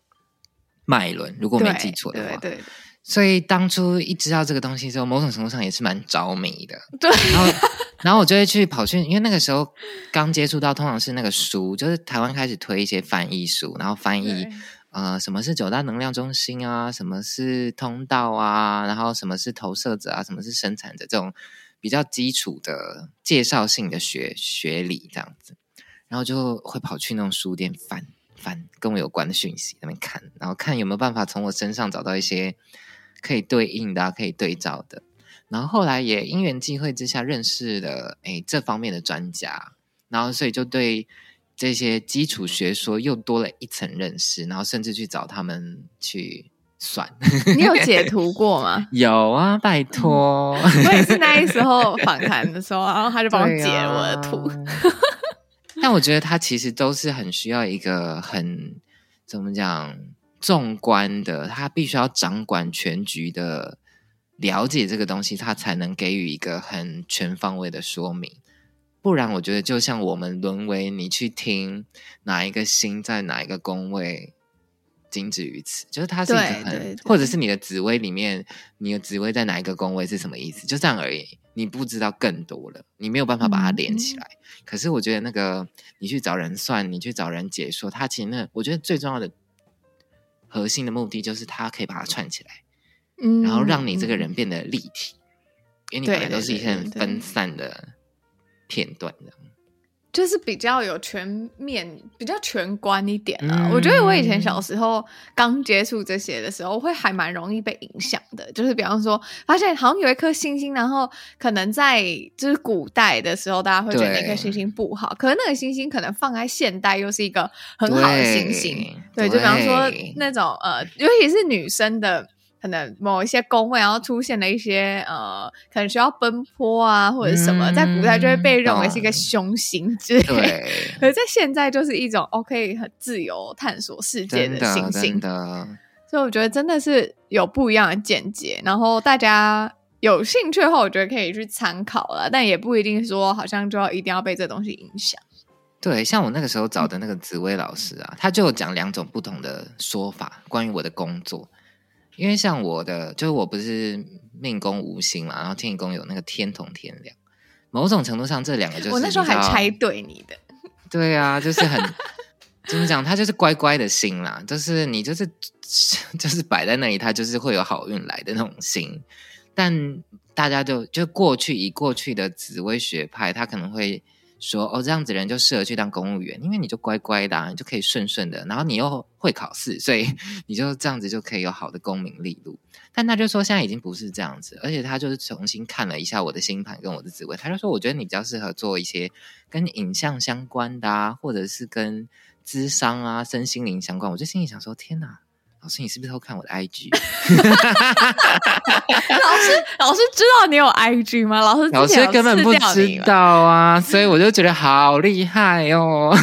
[0.86, 2.64] 脉轮，如果没记错的话，对，对，对，
[3.04, 6.76] 所以当初一知道这个东西之后，某种程度上也是蛮着迷的。
[7.00, 7.70] 对，然后
[8.04, 9.74] 然后我就会去跑去，因为那个时候
[10.12, 14.52] 刚接触到，通常是那个书，就是台湾开始推一些翻译书，然后翻译对。
[14.92, 21.34] 呃什么是九大能量中心啊，什么是通道啊，然后什么是投射者啊，什么是生产者这种。
[21.82, 25.58] 比较基础的介绍性的学学理这样子，
[26.08, 32.56] 然后就会跑去那种书店翻翻跟我有关的讯息那边看，然后看有没有办法从我身上找到一些
[33.22, 35.04] 可以对应的、啊、可以对照的。
[35.50, 39.74] 然后后来也因缘际会之下认识了诶这方面的专家，
[40.08, 41.08] 然后所以就对
[41.58, 46.50] 这些基础学说又多了一层认识，然后甚至去找他们去
[46.84, 47.08] 算。
[47.56, 48.88] 你有解图过吗？
[48.92, 54.48] 有啊，拜托，嗯、我也是那时候访谈的时候，然后他就帮我解了我的图。
[54.48, 54.56] 啊、
[55.82, 58.76] 但我觉得他其实都是很需要一个很
[59.26, 59.96] 怎么讲？
[60.42, 63.78] 纵观的，他必须要掌管全局的
[64.38, 68.32] 了解这个东西，他才能给予一个很全方位的说明。
[69.04, 71.86] 不然，我觉得就像我们沦为你去听
[72.24, 74.34] 哪一个星在哪一个宫位，
[75.12, 75.86] 仅止于此。
[75.92, 78.44] 就是它是一个很，或者是你的紫薇里面，
[78.80, 80.66] 你的紫薇在哪一个宫位是什么意思？
[80.66, 81.38] 就这样而已。
[81.54, 84.26] 你不知道更多了，你没有办法把它连起来。
[84.32, 85.68] 嗯、可是，我觉得那个
[86.00, 89.30] 你去找人算，你去找人解说，他其实那我觉得最重要的。
[90.54, 92.52] 核心的目的就是他可以把它串起来，
[93.24, 95.24] 嗯，然后让你这个人变得立体，嗯、
[95.92, 97.94] 因为你本来都是一些很分散的
[98.68, 99.32] 片段的。
[100.14, 103.68] 就是比较有全面、比较全观一点啊。
[103.68, 108.52] 嗯、我觉得我以前小时候刚接触这些的时候，会还蛮容易被影响的。
[108.52, 112.04] 就是比方说，发现好像有一颗星星，然后可能在
[112.36, 118.76] 就是古代的时候，大家会觉得那颗星星不好，可是那个星星可能放在现代又是一个很好的星星。
[119.16, 122.28] 对，对，就比方说那种呃，尤其是女生的。
[122.62, 130.24] 可能某一些工位，然后出现了一些呃，可能需要奔波啊，或者什么，嗯、在古代就会被认为是一个凶星之类。
[130.24, 135.20] 对， 可是在现在就是一种 OK 很自由探索世界的星星。
[136.08, 138.62] 所以我觉得真的是有不一样的见解。
[138.66, 145.20] 然后大家有兴趣的话，我觉得可以去参考了，但也不一定说好像就要一定要被这东西影响。
[145.80, 151.50] 对，像我那个时候找的那个紫薇老师啊，嗯、他就有讲两种不同的说法，关于我的工作。
[152.16, 154.06] 因为像我的，就是我不是
[154.40, 157.16] 命宫无星嘛，然后天乙宫有那个天同天梁，
[157.70, 160.36] 某种程度上这两个就是我那时候还猜对你的，
[160.90, 161.82] 对啊，就是很
[162.68, 165.26] 怎么讲，他就是乖乖的心啦，就是你就是
[166.20, 169.02] 就是摆在那里，他就是会有好运来的那种心，
[169.56, 174.04] 但大家就就过去以过去的紫微学派，他可能会。
[174.42, 180.08] 说哦，这样子人就适合去当公务员，因为你就乖乖的，你就可以顺顺的，然后你又会考试，所以
[180.48, 182.60] 你就这样子就可以有好的功名利禄。
[182.92, 189.12] 但他就说现在已经不是这样子，而且他就是重新看了一下我的星盘跟我的紫微，他就说我觉得你比较适合做一些
[189.48, 192.10] 跟影像相关的，或者是跟
[192.44, 194.12] 智商啊、身心灵相关。
[194.12, 195.20] 我就心里想说，天哪！
[195.62, 196.90] 老师，你是不是偷看我的 IG？
[198.90, 201.40] 老师，老师知道你有 IG 吗？
[201.40, 206.18] 老师，老师根本不知道啊，所以我就觉得好厉害哦，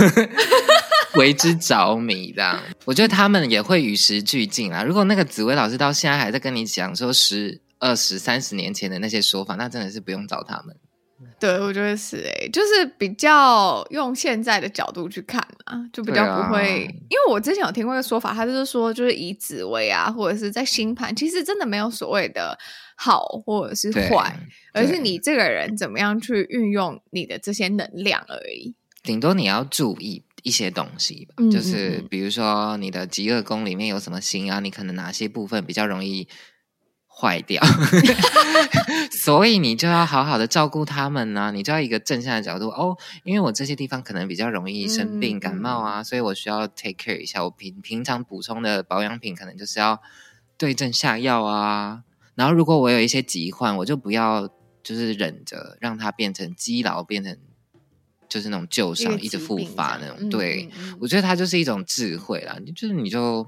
[1.15, 2.59] 为之着迷这样。
[2.85, 4.83] 我觉得他们也会与时俱进啊。
[4.83, 10.75] 如果那个紫薇老师到现在还在跟你讲说十、二十、三十年前的那些说法，那真的是不用找他们。
[11.41, 16.87] 对，我觉得是哎、欸，就是比较用现在的角度去看啊，就比较不会。
[16.87, 22.57] 啊、因为我之前有听过一个说法，他就是说，就是以紫微啊，或者是在星盘，其实真的没有所谓的
[22.97, 24.39] 好或者是坏，
[24.73, 28.75] 而是你这个人怎么样去运用你的这些能量而已。
[29.03, 36.29] 顶多你要注意一些东西吧，嗯嗯嗯，就是比如说你的极恶宫里面有什么星啊，你可能哪些部分比较容易。
[37.21, 37.61] 坏掉，
[39.11, 41.51] 所以你就要好好的照顾他们呢、啊。
[41.51, 47.43] 你就要一个正向的角度哦，因为我这些地方可能比较容易生病、感冒啊，嗯、所以我需要 take care 一下。
[47.43, 50.01] 我平平常补充的保养品可能就是要
[50.57, 52.05] 对症下药啊。
[52.37, 54.49] 然后如果我有一些疾患，我就不要
[54.85, 57.37] 就是忍着让它变成积劳，变成
[58.29, 60.31] 就是那种旧伤，一直复发那种。
[60.31, 62.57] 对，嗯嗯嗯，我觉得它就是一种智慧啦。
[62.77, 63.45] 就是你就。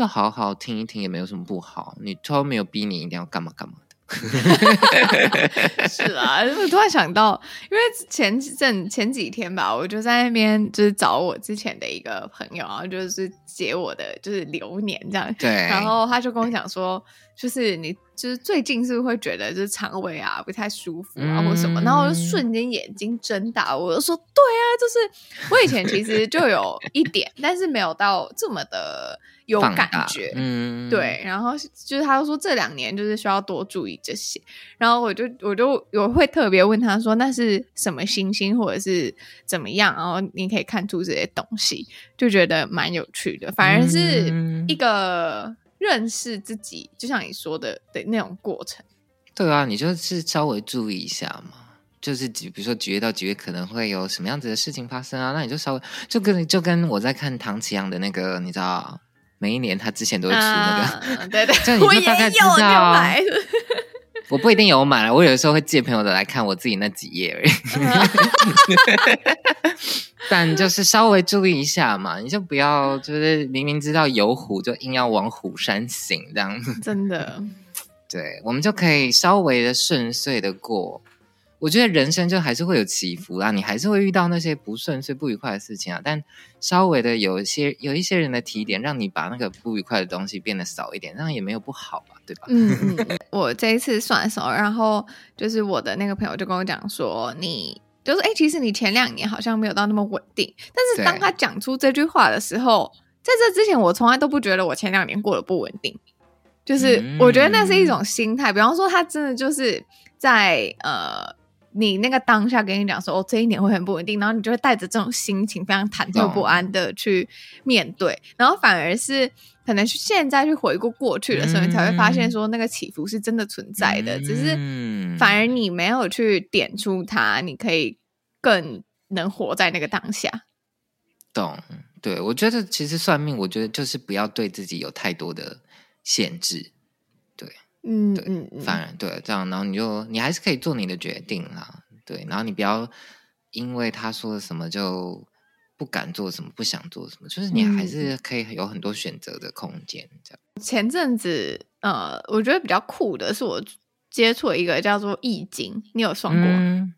[0.00, 3.90] 就好好听一听也没有什么不好，你都没有逼你一定要干嘛干嘛的。
[5.86, 7.38] 是啊，我突然想到，
[7.70, 15.32] 因为前阵前几天吧，我就在那边就是找我之前的一个朋友，然后就是解我的就是流年这样。
[15.38, 15.50] 对。
[15.50, 17.04] 然后他就跟我讲说，
[17.40, 21.80] 就是你就是最近是不是会觉得就是肠胃啊不太舒服啊，或什么？
[21.80, 29.18] 嗯、然后我就瞬间眼睛睁大，我就说对啊，就是我以前其实就有一点，但是没有到这么的。
[29.46, 31.54] 有感觉，嗯，对，然后
[31.84, 34.40] 就是他说这两年就是需要多注意这些，
[34.78, 39.12] 然后我就我就我会特别问他说那是什么星星或者是
[39.44, 41.84] 怎么样，然后你可以看出这些东西，
[42.16, 44.32] 就觉得蛮有趣的，反而是
[44.68, 48.84] 一个认识自己，就像你说的的那种过程。
[49.34, 51.56] 对啊，你就是稍微注意一下嘛，
[52.00, 59.00] 就是几比如说几月到几月可能会有什么样子的事情发生啊，那你就稍微就跟就跟我在看唐奇阳的那个，你知道。
[59.42, 60.82] 每一年他之前都会出那个，
[61.16, 62.94] 啊、对对， 这样你就大概知道。
[64.28, 67.50] 我不一定有买，我有的时候会借朋友的来看我自己那几页而已。
[70.28, 76.74] 但就是稍微注意一下嘛，你就不要就是明明知道有虎，就硬要往虎山行这样子。
[76.80, 77.42] 真的，
[78.08, 81.00] 对，我们就可以稍微的顺遂的过。
[81.58, 86.00] 我觉得人生就还是会有起伏啦，你还是会遇到那些不顺遂、不愉快的事情啊。
[86.02, 86.24] 但
[86.58, 92.44] 稍微的有一些有一些人的提点，让你把那个不愉快的东西变得少一点，那样也没有不好吧，对吧？
[92.48, 93.18] 嗯 嗯。
[93.28, 95.06] 我这一次算的时候，然后
[95.36, 100.54] 就是我的那个朋友就跟我讲说，你就是哎，其实你前两年好像没有到那么稳定。
[100.74, 102.90] 但是当他讲出这句话的时候，
[103.22, 105.98] 在这之前我从来都不觉得我前两年过得不稳定。
[106.64, 109.84] 就是我觉得那是一种心态，嗯、比方说他真的就是
[110.18, 111.38] 在呃。
[111.72, 117.28] 你那个当下跟你讲说，哦，这一年会很不稳定，然后你就会带着这种心情，非常忐忑不安的去
[117.62, 119.30] 面对，嗯、然后反而是
[119.70, 124.56] 可能是现在去回顾过去的时候，嗯、你才会发现说那个起伏是真的存在的，嗯、只是
[125.16, 128.00] 反而你没有去点出它，你可以
[128.40, 130.28] 更能活在那个当下。
[131.32, 131.56] 懂，
[132.02, 135.60] 对，我觉得其实算命，我觉得就是不要对自己有太多的
[136.02, 136.72] 限制。
[137.82, 142.90] 嗯，对，嗯，反而对这样，然后你就你还是可以做你的决定啦，对，然后你不要
[143.52, 145.24] 因为他说什么就
[145.80, 150.06] 不敢做什么，不想做什么，就是你还是可以有很多选择的空间。
[150.22, 153.64] 这样，前阵子呃，我觉得比较酷的是我
[154.10, 156.44] 接触一个叫做易经，你有算过？
[156.44, 156.92] 嗯，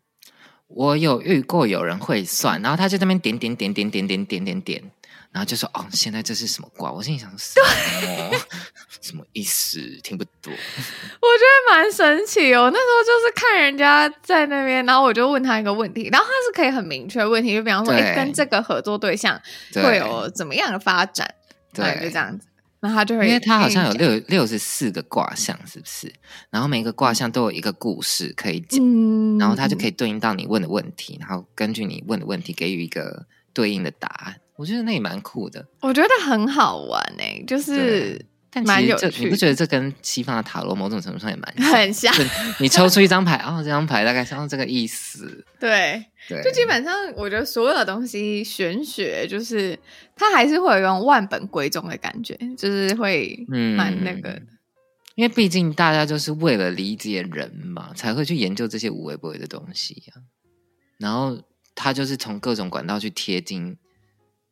[0.67, 4.91] 我有遇过有人会算，然后他就在那边点点点点点点点点点。
[5.33, 6.91] 然后就说哦，现在这是什么卦？
[6.91, 7.67] 我心里想什么？
[8.01, 8.39] 对
[9.01, 9.79] 什么意思？
[10.03, 10.53] 听不懂。
[10.53, 12.69] 我觉得蛮神奇哦。
[12.71, 19.41] 那时候就是看人家在那边，然后我就问他一个问题，然后他是可以很明确的问题，就比方说，哎，跟这个合作对象
[19.73, 21.27] 会有怎么样的发展？
[21.73, 22.47] 对，对，就这样子。
[22.79, 26.13] 然后他就会，因为他好像有六六十四个卦象，是不是？
[26.51, 34.35] 然后每个卦象都有一个故事可以讲，嗯、然后他就可以对应到你问的问题，然后根据你问的问题给予一个对应的答案。
[34.55, 38.23] 我觉得那也蛮酷的，我觉得很好玩哎、欸，就是
[38.65, 39.23] 蛮有趣。
[39.23, 42.13] 你不觉得这跟西方的塔罗某种程度上也蛮很像？
[42.59, 45.43] 你抽出一张牌， 哦，这张牌大概像这个意思。
[45.59, 49.77] 对，对，就基本上我觉得所有的东西玄学，就是
[50.15, 54.47] 它还是会有一种万本归宗的感觉，就是会蛮那个、嗯。
[55.15, 60.21] 因为毕竟大家就是为了理解人嘛，才会去研究这些无微不微的东西啊。
[60.99, 61.41] 然后
[61.73, 63.77] 他就是从各种管道去贴近。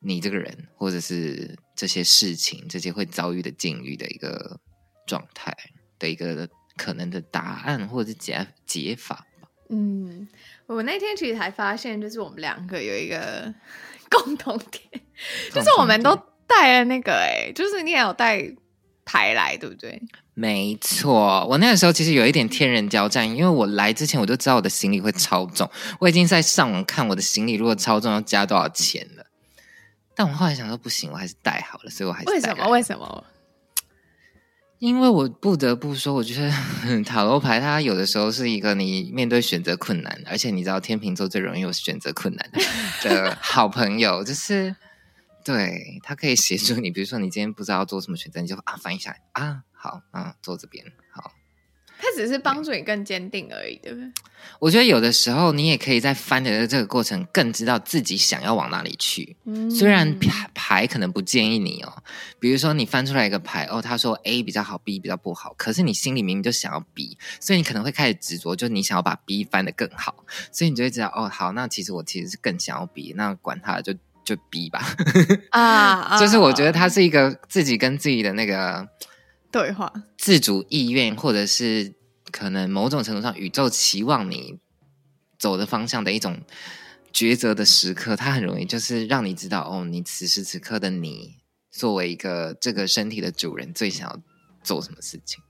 [0.03, 4.59] 你这个人，或者是这些事情，这些会遭遇的境遇的一个
[5.05, 5.55] 状态
[5.99, 9.47] 的一个可能的答案，或者是解解法吧。
[9.69, 10.27] 嗯，
[10.65, 13.53] 我那天其实才发现，就是我们两个有一个
[14.09, 15.03] 共同点，
[15.53, 18.43] 就是我们都带了那个、欸，哎，就是你也有带
[19.05, 20.01] 牌来，对不对？
[20.33, 29.20] 没错，我那个时候其实有一点天人交战，因为我来之前我就知道我的行李会超重，我已经在上网看我的行李如果超重要加多少钱了。
[30.21, 32.31] 但我后来想说不行，我还是带好了，所以我还是带。
[32.33, 32.69] 为什么？
[32.69, 33.25] 为什么？
[34.77, 42.51] 因为我不得不说，我觉得塔罗牌它有的时候是一个你面对选择困难，而且你知道天秤座最容易有选择困难
[43.01, 44.75] 的 好朋友，就是
[45.43, 46.91] 对他可以协助你。
[46.91, 51.00] 比如说你今天不知道做什么选择，你就啊翻一下啊，好啊，坐这边好。
[52.01, 54.11] 它只是帮助你更坚定而已，对不对？
[54.57, 59.35] 我觉得有的时候你也可以在翻的这个过程，更知道自己想要往哪里去。
[59.45, 61.93] 嗯，虽然牌牌可能不建议你哦，
[62.39, 73.93] 比如说你翻出来一个牌哦，他说 A 比较好，B 比较不好，可是你心里明明就想要 B，所以你可能会开始执着，就你想要把 B 翻得更好，所以你就会知道哦，好，那其实我其实是更想要 B，那管他就
[74.25, 74.83] 就 B 吧。
[75.51, 78.87] 啊， 就是我觉得它是一个自己跟自己的那个。
[79.51, 81.93] 对话，自主意愿，或者是
[82.31, 84.59] 可能某种程度上宇宙期望你
[85.37, 86.39] 走的方向的一种
[87.13, 91.35] 抉择的时刻，它很容易就是让你知道，哦，你此时此刻的你，
[91.69, 94.21] 作为一个这个身体的主人，最想要
[94.63, 95.43] 做什么事情。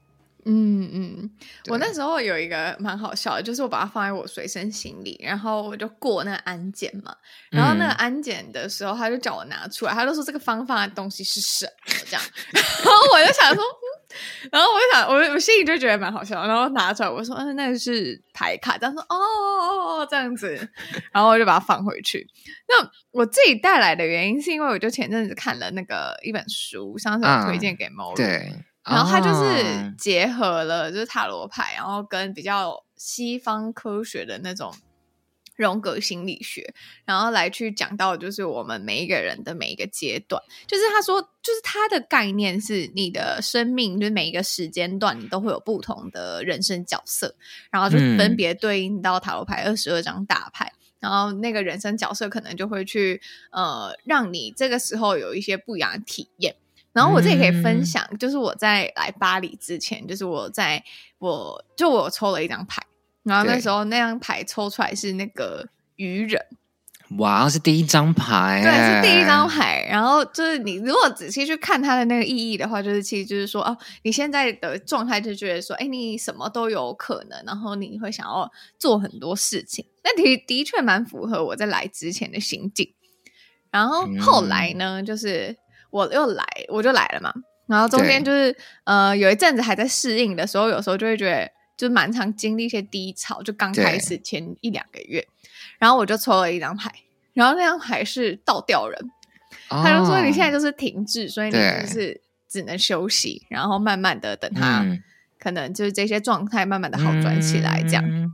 [0.45, 1.29] 嗯嗯，
[1.69, 7.15] 我那时候有一个蛮好笑的，就是我把它放在我随身行李，然后我就过那个安检嘛，
[7.51, 12.21] 然后那个安检的时候，他就叫我拿出来，他就说这个方法的东西是什么这样，
[12.53, 20.55] 然后我就想说，嗯，然后我就想，我我心里就觉得蛮好笑，然后拿出来我说，嗯，那个是台卡，他说哦哦哦这样子，
[21.13, 22.27] 然后我就把它放回去。
[22.67, 28.27] 那我自己带来的原因是因为我就前阵子看了那个一本书，上次有推荐给某人。
[28.27, 28.53] 对。
[28.83, 34.73] 然后它就是结合了就是塔罗牌，然后跟比较西方科学的那种
[35.55, 36.73] 荣格心理学，
[37.05, 47.35] 然后来去讲到就是我们每一个人的每一个阶段，就是他说，就是他的概念是你的生命，就是每一个时间段你都会有不同的人生角色，
[47.69, 53.21] 然后就分别对应到塔罗牌二十二张大牌，嗯、然后那个人生角色可能就会去
[53.51, 56.55] 呃让你这个时候有一些不一样的体验。
[56.93, 60.83] 然后我这里可以分享，嗯、就是我在来巴黎之前，就是我在
[61.19, 62.81] 我就我抽了一张牌。
[63.23, 66.43] 然后那时候那张牌抽出来是那个愚人，
[67.19, 69.87] 哇，是第一张牌，对，是第一张牌。
[69.87, 79.85] 然后就是你如果仔细去看它的那个意义的话，就是其实就是说，哦，你现在的状态就觉得说，哎，你什么都有可能，然后你会想要做很多事情。
[80.03, 82.91] 那的的确蛮符合我在来之前的心境。
[83.69, 85.55] 然后后来呢，嗯、就是
[85.91, 87.31] 我又来，我就来了嘛。
[87.67, 91.51] 然后中间就是呃，有一阵子还在适应的时候，有时候就会觉得。
[91.77, 95.27] 就蛮常经历一些低潮，就刚开始前一两个月，
[95.79, 96.91] 然后我就抽了一张牌，
[97.33, 99.11] 然后那张牌是倒吊人，
[99.69, 105.01] 哦、他就说你现在就是停滞，所以你就是只能休息，然后慢慢的等他，嗯、
[105.39, 108.31] 可能就是这些状态慢慢的好转起来这样，嗯、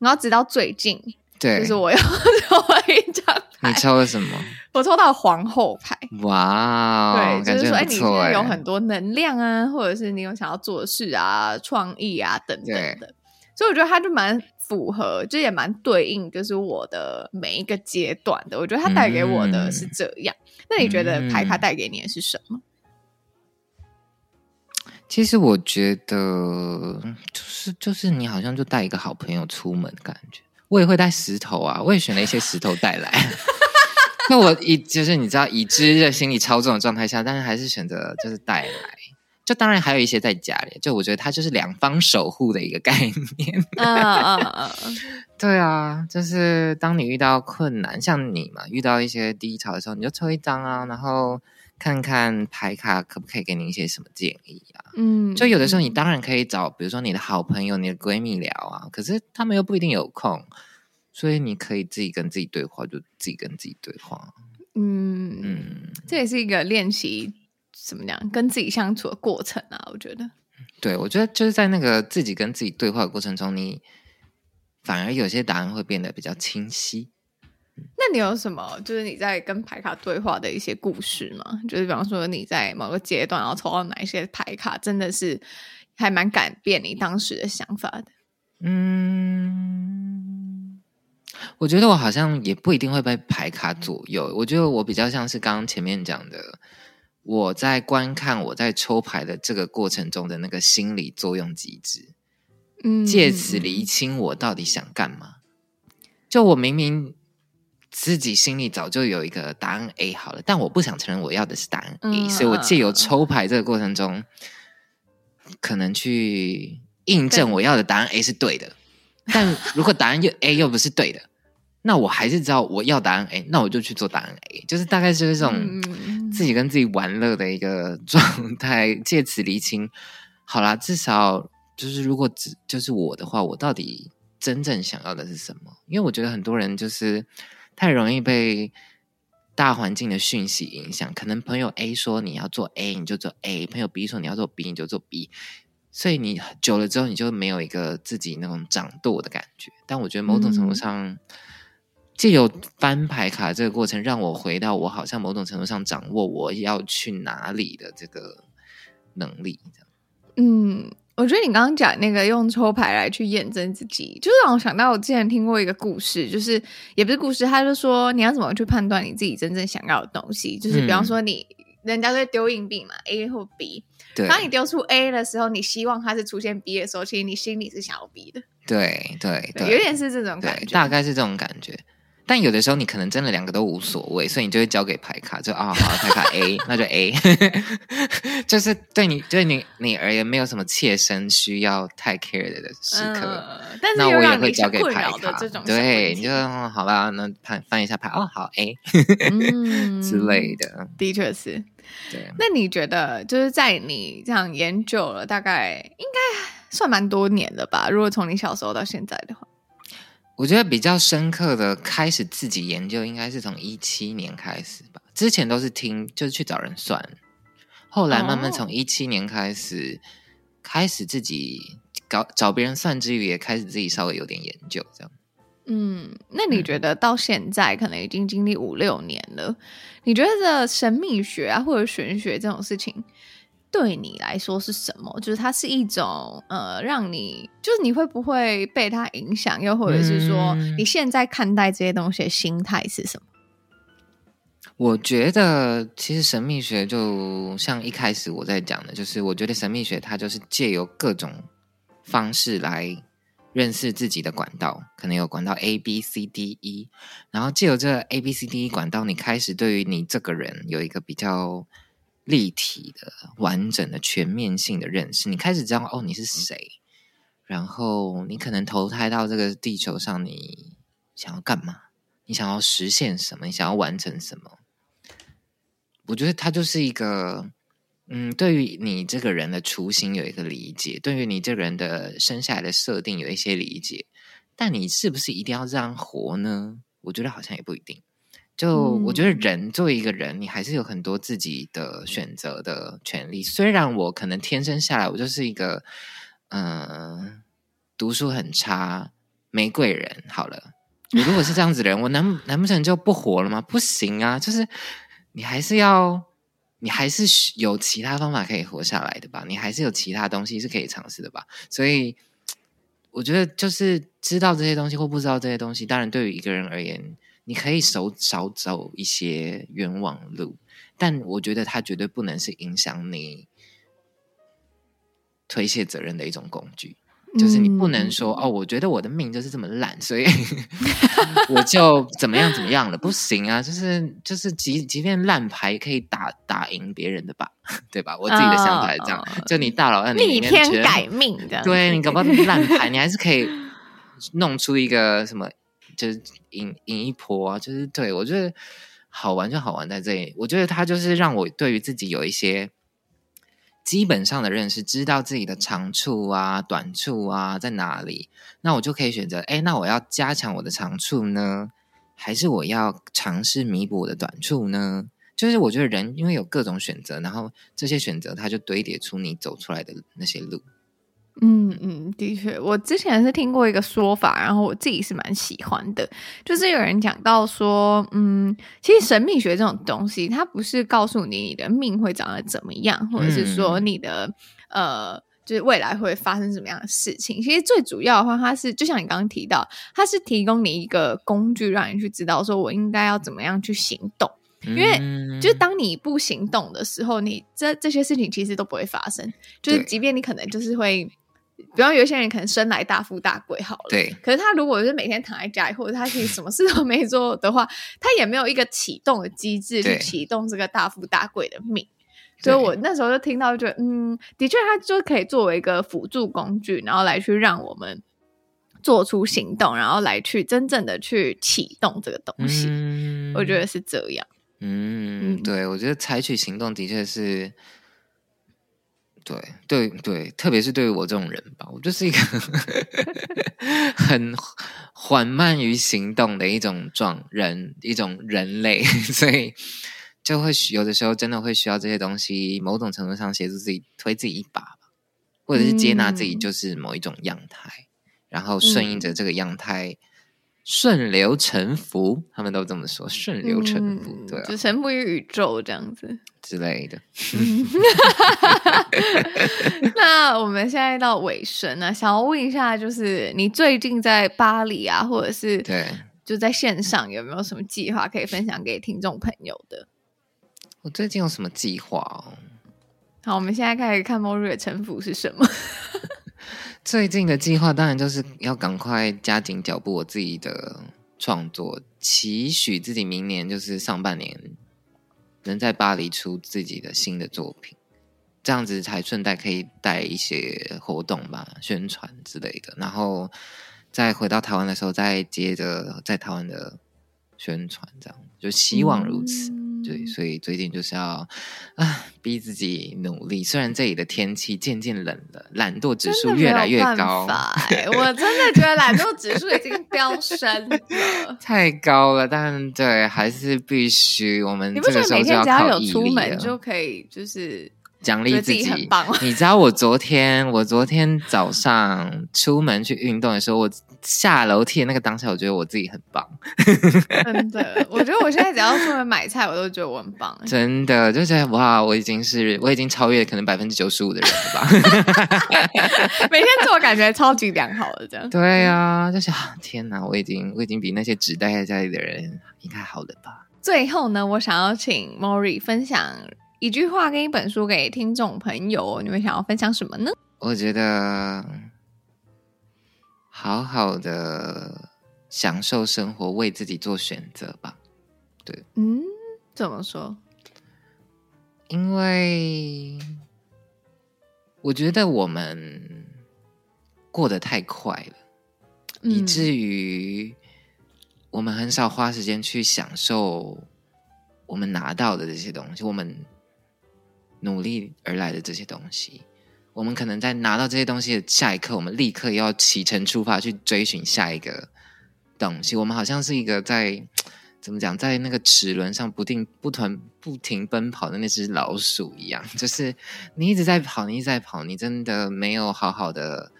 [0.00, 1.00] 然后直到最近，
[1.38, 1.96] 对，就是我又
[2.48, 3.24] 抽了一张
[3.60, 4.44] 牌，你抽了什么？
[4.72, 13.14] 我抽到皇后牌，哇、哦，对，就是说，哎，你今天有很多能量啊，或者是你有想要做的事啊、创意啊等等的，
[13.56, 18.58] 所以我觉得它就蛮符合，就也蛮对应，就是我的每一个阶段的。
[18.58, 22.60] 我觉得它带给我的是这样，嗯、那你觉得牌卡带给你的是什么？
[25.08, 27.00] 其实我觉得，
[27.32, 30.42] 就是就是你好像就带一个好朋友出门的感觉。
[30.68, 33.10] 我也会带石头啊，我也选了一些石头带来。
[34.30, 38.70] 那我已就是你知道已知的心理操纵的状态下，但是还是选择就是带来，
[39.44, 40.78] 就当然还有一些在家里。
[40.80, 42.92] 就我觉得它就是两方守护的一个概
[43.38, 43.64] 念。
[43.76, 44.44] 嗯嗯
[44.84, 44.96] 嗯，
[45.38, 51.40] 对啊，就是当你遇到困难，像你嘛，遇到一些低潮的时候，你就抽一张啊，然后
[51.78, 54.92] 看看牌卡可不可以给你一些什么建议啊。
[54.96, 60.44] 嗯，就有的时候你当然可以找，比如说你的好朋友、你的闺蜜聊啊，可是他们又不一定有空。
[61.18, 64.32] 所以你可以自己跟自己对话，就自己跟自己对话。
[64.76, 67.34] 嗯嗯，嗯这也是一个练习，
[67.72, 69.88] 怎么讲，跟自己相处的过程啊。
[69.92, 70.30] 我觉得，
[70.80, 73.82] 对，我觉得就是在那个自己跟自己对话的过程中，你
[74.84, 77.10] 反而有些答案会变得比较清晰。
[77.96, 81.60] 那你有什么就是你在跟牌卡对话的一些故事吗？
[81.68, 85.40] 就是比方说你在某个阶段，然后抽到哪一些牌卡，真的是
[85.96, 88.04] 还蛮改变你当时的想法的。
[88.60, 90.47] 嗯。
[91.58, 94.32] 我觉得我好像也不一定会被牌卡左右。
[94.36, 96.58] 我觉得我比较像是刚刚前面讲的，
[97.22, 102.14] 我在观看我在抽牌的这个过程中的那个心理作用机制，
[102.84, 105.36] 嗯，借此厘清我到底想干嘛。
[106.28, 107.14] 就我明明
[107.90, 114.24] 自己心里早就有一个答案 A 好了，但我不想承认我要的是答案 A，嗯，所以我借由抽牌这个过程中，
[115.60, 118.72] 可能去印证我要的答案 A 是对的。
[119.32, 121.20] 但如果答案又 A 又不是对的，
[121.82, 125.80] 那我还是知道我要答案 A，那我就去做答案 A，就是大概就是这种
[126.32, 128.22] 自己跟自己玩乐的一个状
[128.58, 129.88] 态，借此厘清。
[130.44, 134.10] 好啦，至少就是如果只就是我的话，我到底
[134.40, 135.78] 真正想要的是什么？
[135.86, 137.26] 因为我觉得很多人就是
[137.76, 138.72] 太容易被
[139.54, 145.30] 大环境的讯息影响，可能朋友 A 说你要做 A，你就做 A；朋友 B 说你要做 B，你就做 B。
[145.98, 149.72] 所以你久了之后，你就没有一个自己那种掌舵的感觉。
[149.84, 151.18] 但我觉得某种程度上，
[152.16, 158.44] 借由翻牌卡这个过程，让我回到我好像某种程度上掌握我要去哪里的这个
[159.14, 159.58] 能力。
[160.36, 166.62] 嗯，我觉得你刚刚讲那个用抽牌来去验证自己，就是让我想到我之前听过一个故事，就是
[166.94, 171.44] 也不是故事，他就说你要怎么去判断你自己真正想要的东西，就是比方说你。
[171.50, 173.84] 嗯人家在丢硬币嘛，A 或 B。
[174.18, 178.42] 对，当你丢出 A 的时候，你希望它是出现 B 的时候，其实你心里是想要 B 的。
[178.66, 181.78] 对对对，有点是这种感觉，大概是这种感觉。
[182.28, 187.14] 但有的时候你可能真的两个都无所谓，所以你就会交给牌卡，就啊、哦，好，牌卡 A，那就 A，
[188.46, 195.38] 就是对你对你你而言没有什么切身需要太 care 的时刻，嗯、但是那我也会交给牌卡。
[195.64, 196.30] 对，你就
[196.68, 198.76] 好吧，那翻翻一下牌，哦，好 A，
[199.30, 201.64] 嗯、 之类的，的确是。
[202.12, 207.88] 对，那你觉得就是在你这样研究了大概应该算蛮多年了吧？
[207.90, 209.47] 如果从你小时候到现在的话。
[210.38, 215.02] 我觉得比较深刻的开始自己研究，应该是从一七年开始吧。
[215.12, 217.04] 之前都是听，就是去找人算。
[217.88, 220.00] 后来慢慢从一七年开始，
[220.62, 225.10] 开始自己搞找别人算之余，也开始自己稍微有点研究，这样。
[225.66, 229.56] 嗯，那你觉得到现在可能已经经历五六年了，
[230.04, 233.02] 你觉得神秘学啊或者玄学这种事情
[233.70, 235.18] 对你来说是什么？
[235.20, 239.60] 就是它是一种呃，让你就是你会不会被它影响？
[239.60, 243.26] 又或者是说你现在看待这些东西的心态是什么？
[244.76, 251.32] 我觉得其实神秘学就像一开始我在讲的，就是我觉得神秘学它就是借由各种
[252.04, 253.02] 方式来。
[253.54, 256.88] 认识自己的管道，可能有管道 A B C D E，
[257.32, 261.66] 然后借由这 A B C D E 管道，你开始对于你这个人有一个比较
[262.28, 265.30] 立体的、完整的、全面性的认识。
[265.30, 266.72] 你开始知道哦，你是谁，
[267.46, 270.76] 然后你可能投胎到这个地球上，你
[271.16, 271.84] 想要干嘛？
[272.26, 273.46] 你想要实现什么？
[273.46, 274.58] 你想要完成什么？
[276.08, 277.50] 我觉得它就是一个。
[278.10, 284.06] 嗯，对于你这个人的雏形有一个理解，对于你这个人的生下来的设定有一些理解，
[284.56, 286.80] 但你是不是一定要这样活呢？
[287.02, 288.02] 我觉得好像也不一定。
[288.58, 293.42] 就我觉得人作为一个人，你还是有很多自己的选择的权利。
[293.42, 295.82] 虽然我可能天生下来我就是一个，
[296.50, 297.32] 嗯、呃，
[297.96, 299.12] 读书很差，
[299.50, 300.24] 没贵人。
[300.28, 300.74] 好了，
[301.16, 303.62] 我如果是这样子的人，我难难不成就不活了吗？
[303.62, 304.68] 不行啊，就是
[305.32, 306.26] 你还是要。
[306.80, 307.24] 你还是
[307.56, 309.44] 有其他方法可以活下来的吧？
[309.48, 311.44] 你还是有其他东西是可以尝试的吧？
[311.68, 312.14] 所以
[313.10, 317.16] 我觉得，就是知道这些东西或不知道这些东西，当然对于一个人而言，
[317.48, 320.56] 你可以少少走一些冤枉路，
[320.98, 323.48] 但我觉得它绝对不能是影响你
[325.48, 326.98] 推卸责任的一种工具。
[327.38, 330.26] 就是你不能说、嗯、哦，我觉得我的命就是这么烂，所以
[331.48, 333.62] 我就怎么样怎么样了，不行啊！
[333.62, 337.50] 就是就是即即便烂牌可以打打赢别人的吧，
[337.90, 338.16] 对吧？
[338.18, 343.46] 我自己的想法是这样，哦、就你大佬让你逆天改命的，对你搞不好 烂牌，你还是可以
[344.32, 345.50] 弄出一个什么，
[345.98, 347.58] 就是赢赢一波啊！
[347.58, 348.54] 就是对我觉得
[349.10, 352.70] 好玩就好玩在这里，我觉得他就是让我对于自己有一些。
[353.84, 358.28] 基本上的认识，知道自己的长处啊、短处啊在哪里，
[358.60, 361.70] 那我就可以选择，哎，那我要加强我的长处呢，
[362.14, 365.08] 还是我要尝试弥补我的短处呢？
[365.34, 370.60] 就是我觉得人因为有各种选择，然后这些选择它就堆叠出你走出来的那些路。
[371.40, 376.08] 嗯嗯，的确，我之前是听过一个说法，然后我自己是蛮喜欢的，
[376.44, 384.26] 就是有人讲到说，嗯，其实神秘学这种东西，它不是告诉你你的命会长得怎么样，或者是说你的、
[384.70, 384.84] 嗯、
[385.14, 387.40] 呃，就是未来会发生什么样的事情。
[387.40, 389.64] 其实最主要的话，它是就像你刚刚提到，
[389.94, 394.28] 它是提供你一个工具，让你去知道说我应该要怎么样去行动。
[394.62, 394.98] 因为
[395.40, 399.32] 就是当你不行动的时候，你这这些事情其实都不会发生。
[399.62, 401.08] 就是即便你可能就是会。
[401.74, 404.14] 比方有些人可能生来大富大贵好了，对。
[404.22, 407.68] 可是他如果是每天躺在家里，或者他其实什么事都没做的话，
[408.00, 411.86] 他也没有一个启动的机制去启动这个大富大贵的命。
[412.40, 418.00] 所以我那时候就听到就嗯，的确，它就可以作为一个辅助工具，然后来去让我们
[418.80, 422.68] 做出行动，然后来去真正的去启动这个东西。
[422.68, 424.24] 嗯，我觉得是这样。
[424.60, 427.52] 嗯，嗯对，我觉得采取行动的确是。
[429.28, 432.18] 对对对，特别是对于我这种人吧，我就是一个
[433.94, 434.34] 很
[434.94, 439.52] 缓慢于行动的一种状人，一种人类， 所以
[440.24, 444.78] 就会有的时候真的会需要这些东西，某种程度上协助自己推自己一把吧，
[445.44, 447.70] 或者是接纳自己就是某一种样态，
[448.06, 449.90] 嗯、然后顺应着这个样态。
[449.90, 449.96] 嗯
[450.70, 453.08] 顺流成福，他们都这么说。
[453.08, 457.00] 顺流成福，嗯、对、啊，就臣服于宇宙这样子之类的。
[459.96, 465.86] 那我们现在到尾声呢，想要问一下，就是你最近在巴黎啊，或者是对，
[466.22, 469.88] 就在线上有没有什么计划可以分享给听众朋友的？
[470.82, 472.36] 我最近有什么计划哦？
[473.24, 475.48] 好，我们现在开始看末日的臣服是什么。
[476.90, 480.80] 最近的计划当然就是要赶快加紧脚步，我自己的
[481.18, 484.40] 创作，期许自己明年就是上半年
[485.44, 487.76] 能在巴黎出自己的新的作品，
[488.42, 493.30] 这样子才顺带可以带一些活动吧，宣传之类的，然后
[493.92, 496.78] 再回到台湾的时候，再接着在台湾的
[497.36, 499.52] 宣传，这样就希望如此。
[499.88, 501.26] 对，所以最近就是要
[501.76, 503.42] 啊，逼自己努力。
[503.42, 507.26] 虽然这里的天气渐渐冷了，懒惰指数越来越高。
[507.96, 510.78] 我真的觉得懒惰指数已经飙升了，
[511.40, 512.28] 太高了。
[512.28, 514.42] 但对，还是必须。
[514.42, 517.70] 我们这个时候就要靠有出门就可以，就是
[518.02, 519.06] 奖励自己很棒。
[519.22, 523.70] 你知道我昨天，我昨天早上出门去运动的时候，我
[524.02, 526.24] 下楼梯的那个当下，我觉得我自己很棒。
[527.24, 530.38] 真的，我觉得我现在只要出门买菜，我都觉得我很棒。
[530.46, 534.68] 真的，就觉得哇，我已经是我已经超越可能百分之九十五的人了吧？
[536.30, 538.28] 每天自我感觉超级良好的这样。
[538.30, 543.46] 对啊，就是啊，天哪，我已经我已经比那些只待在家里的人应该好了吧？
[543.60, 546.00] 最后呢，我想要请 Mori 分享
[546.60, 550.10] 一句话跟一本书给听众朋友，你们想要分享什么呢？
[550.38, 551.44] 我觉得。
[553.40, 554.90] 好好的
[555.30, 557.78] 享受生活，为自己做选择吧。
[558.44, 559.00] 对，嗯，
[559.54, 560.16] 怎么说？
[561.68, 562.98] 因为
[564.60, 566.04] 我觉得我们
[567.12, 568.16] 过得太快了，
[569.02, 570.34] 嗯，以至于
[571.30, 573.56] 我们很少花时间去享受
[574.46, 576.26] 我们拿到的这些东西，我们
[577.38, 579.22] 努力而来的这些东西。
[579.78, 584.68] 我们可能在拿到这些东西的下一刻，我们立刻要启程出发去追寻下一个
[585.38, 585.76] 东西。
[585.76, 587.06] 我们好像是一个在
[587.60, 592.92] 怎么讲，在那个齿轮上不定不团不停奔跑的那只老鼠一样，就是
[593.36, 596.50] 你一直在跑，你一直在跑，你真的没有好好的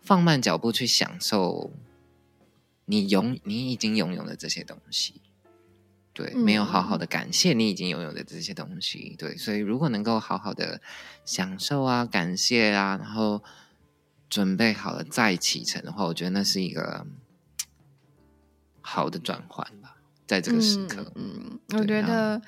[0.00, 1.70] 放慢脚步去享受
[2.86, 5.20] 你拥你已经拥有的这些东西。
[6.14, 9.16] 对，没有好好的感谢你已经拥有的这些东西。
[9.18, 10.80] 对，所以如果能够好好的
[11.24, 13.42] 享受啊，感谢啊，然后
[14.28, 17.06] 准备好了再启程的话，我觉得那是一个
[18.80, 19.96] 好的转换吧，
[20.26, 21.10] 在这个时刻。
[21.14, 22.42] 嗯，嗯，我觉得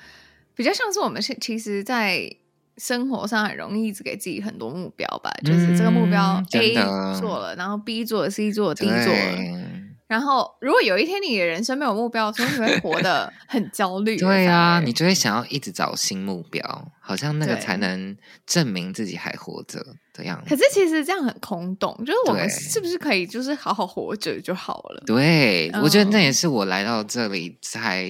[0.53, 2.37] 比较像是我们是其实，在
[2.77, 6.73] 生活上很容易一直给自己很多目标吧，嗯、就是这个目标 A
[7.19, 9.64] 做了，然后 B 做了，C 做了，D 做了。
[10.07, 14.15] 然后，如果有一天你的人生没有目标，的时候你会活得 很焦虑。
[14.17, 19.83] 对啊，你就会想要一直找新目标，好像那个才能证明自己还活着
[20.13, 20.49] 的样子。
[20.49, 25.03] 可是其实这样很空洞，就是我们是不是可以就是好好活着就好了？
[25.07, 28.07] 对，我觉得那也是我来到这里才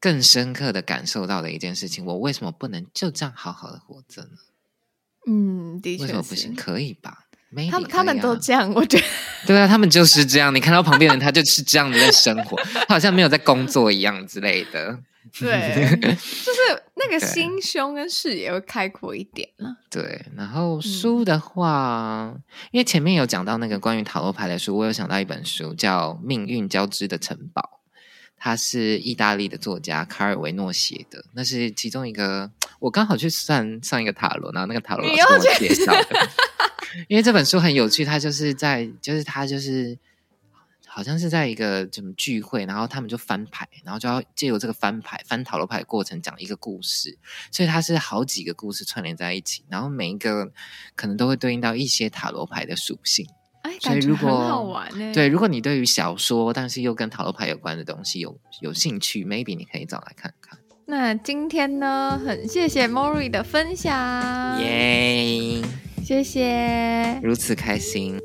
[0.00, 2.04] 更深刻的感受到的一件事情。
[2.04, 4.28] 我为什么不能就这样好好的活着呢？
[5.28, 6.54] 嗯，的确，为什么不行？
[6.56, 7.25] 可以吧？
[7.70, 9.04] 他们他们都这样，我觉得
[9.46, 10.54] 对啊，他们就是这样。
[10.54, 14.98] 你看到旁边人，他就是这样子在生活，他 好像没有在工作一样之类的。
[15.38, 19.68] 对，就是那个心胸跟视野会开阔一点了。
[19.90, 27.60] 对，然后书的话，嗯、因为前面有讲到那个关于塔罗牌的书，我有想到一本书叫《命运交织的城堡》，
[28.36, 32.50] 它是意大利的作家卡尔维诺写的，那是其中一个。
[32.78, 36.28] 我刚好去算上一个塔罗，然后那个塔罗老师给我介绍的。
[37.08, 39.98] 因为这本书很有趣，他就是在，就是他就是，
[40.86, 47.16] 好像是在一个什么聚会，然后他们就翻牌，然后就要借由这个翻牌、翻塔罗牌的过程讲一个故事，
[47.50, 50.52] 所以它是好几个故事串联在一起，然后每一个
[50.94, 53.26] 可能都会对应到一些塔罗牌的属性。
[53.66, 55.12] 哎，所以如果很好玩呢？
[55.12, 60.56] 对，如果你对于小说，但是又跟塔罗牌有关的东西有有兴趣，maybe 你可以找来看看。
[60.84, 65.60] 那今天呢，很谢谢 Mori 的分享，耶。
[66.04, 68.16] 谢谢，如此开心。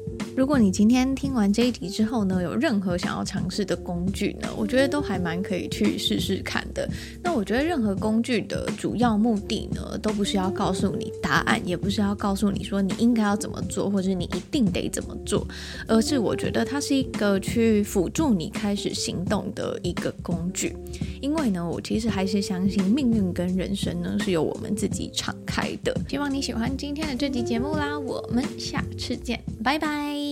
[0.42, 6.90] 如果你今天听完这一集之后呢，有任何想要尝试的工具呢，我觉得都还蛮可以去试试看的。
[7.22, 15.48] 那我觉得任何工具的主要目的呢，都不是要告诉你答案，也不是要告诉你说你应该要怎么做，或者你一定得怎么做，
[15.88, 20.76] 而是我觉得它是一个去辅助你开始行动的一个工具。
[21.22, 25.96] 因为呢，我其实还是相信命运跟人生呢是由我们自己敞开的。
[26.10, 30.31] 希望你喜欢今天的这集节目啦，我们下次见，拜拜。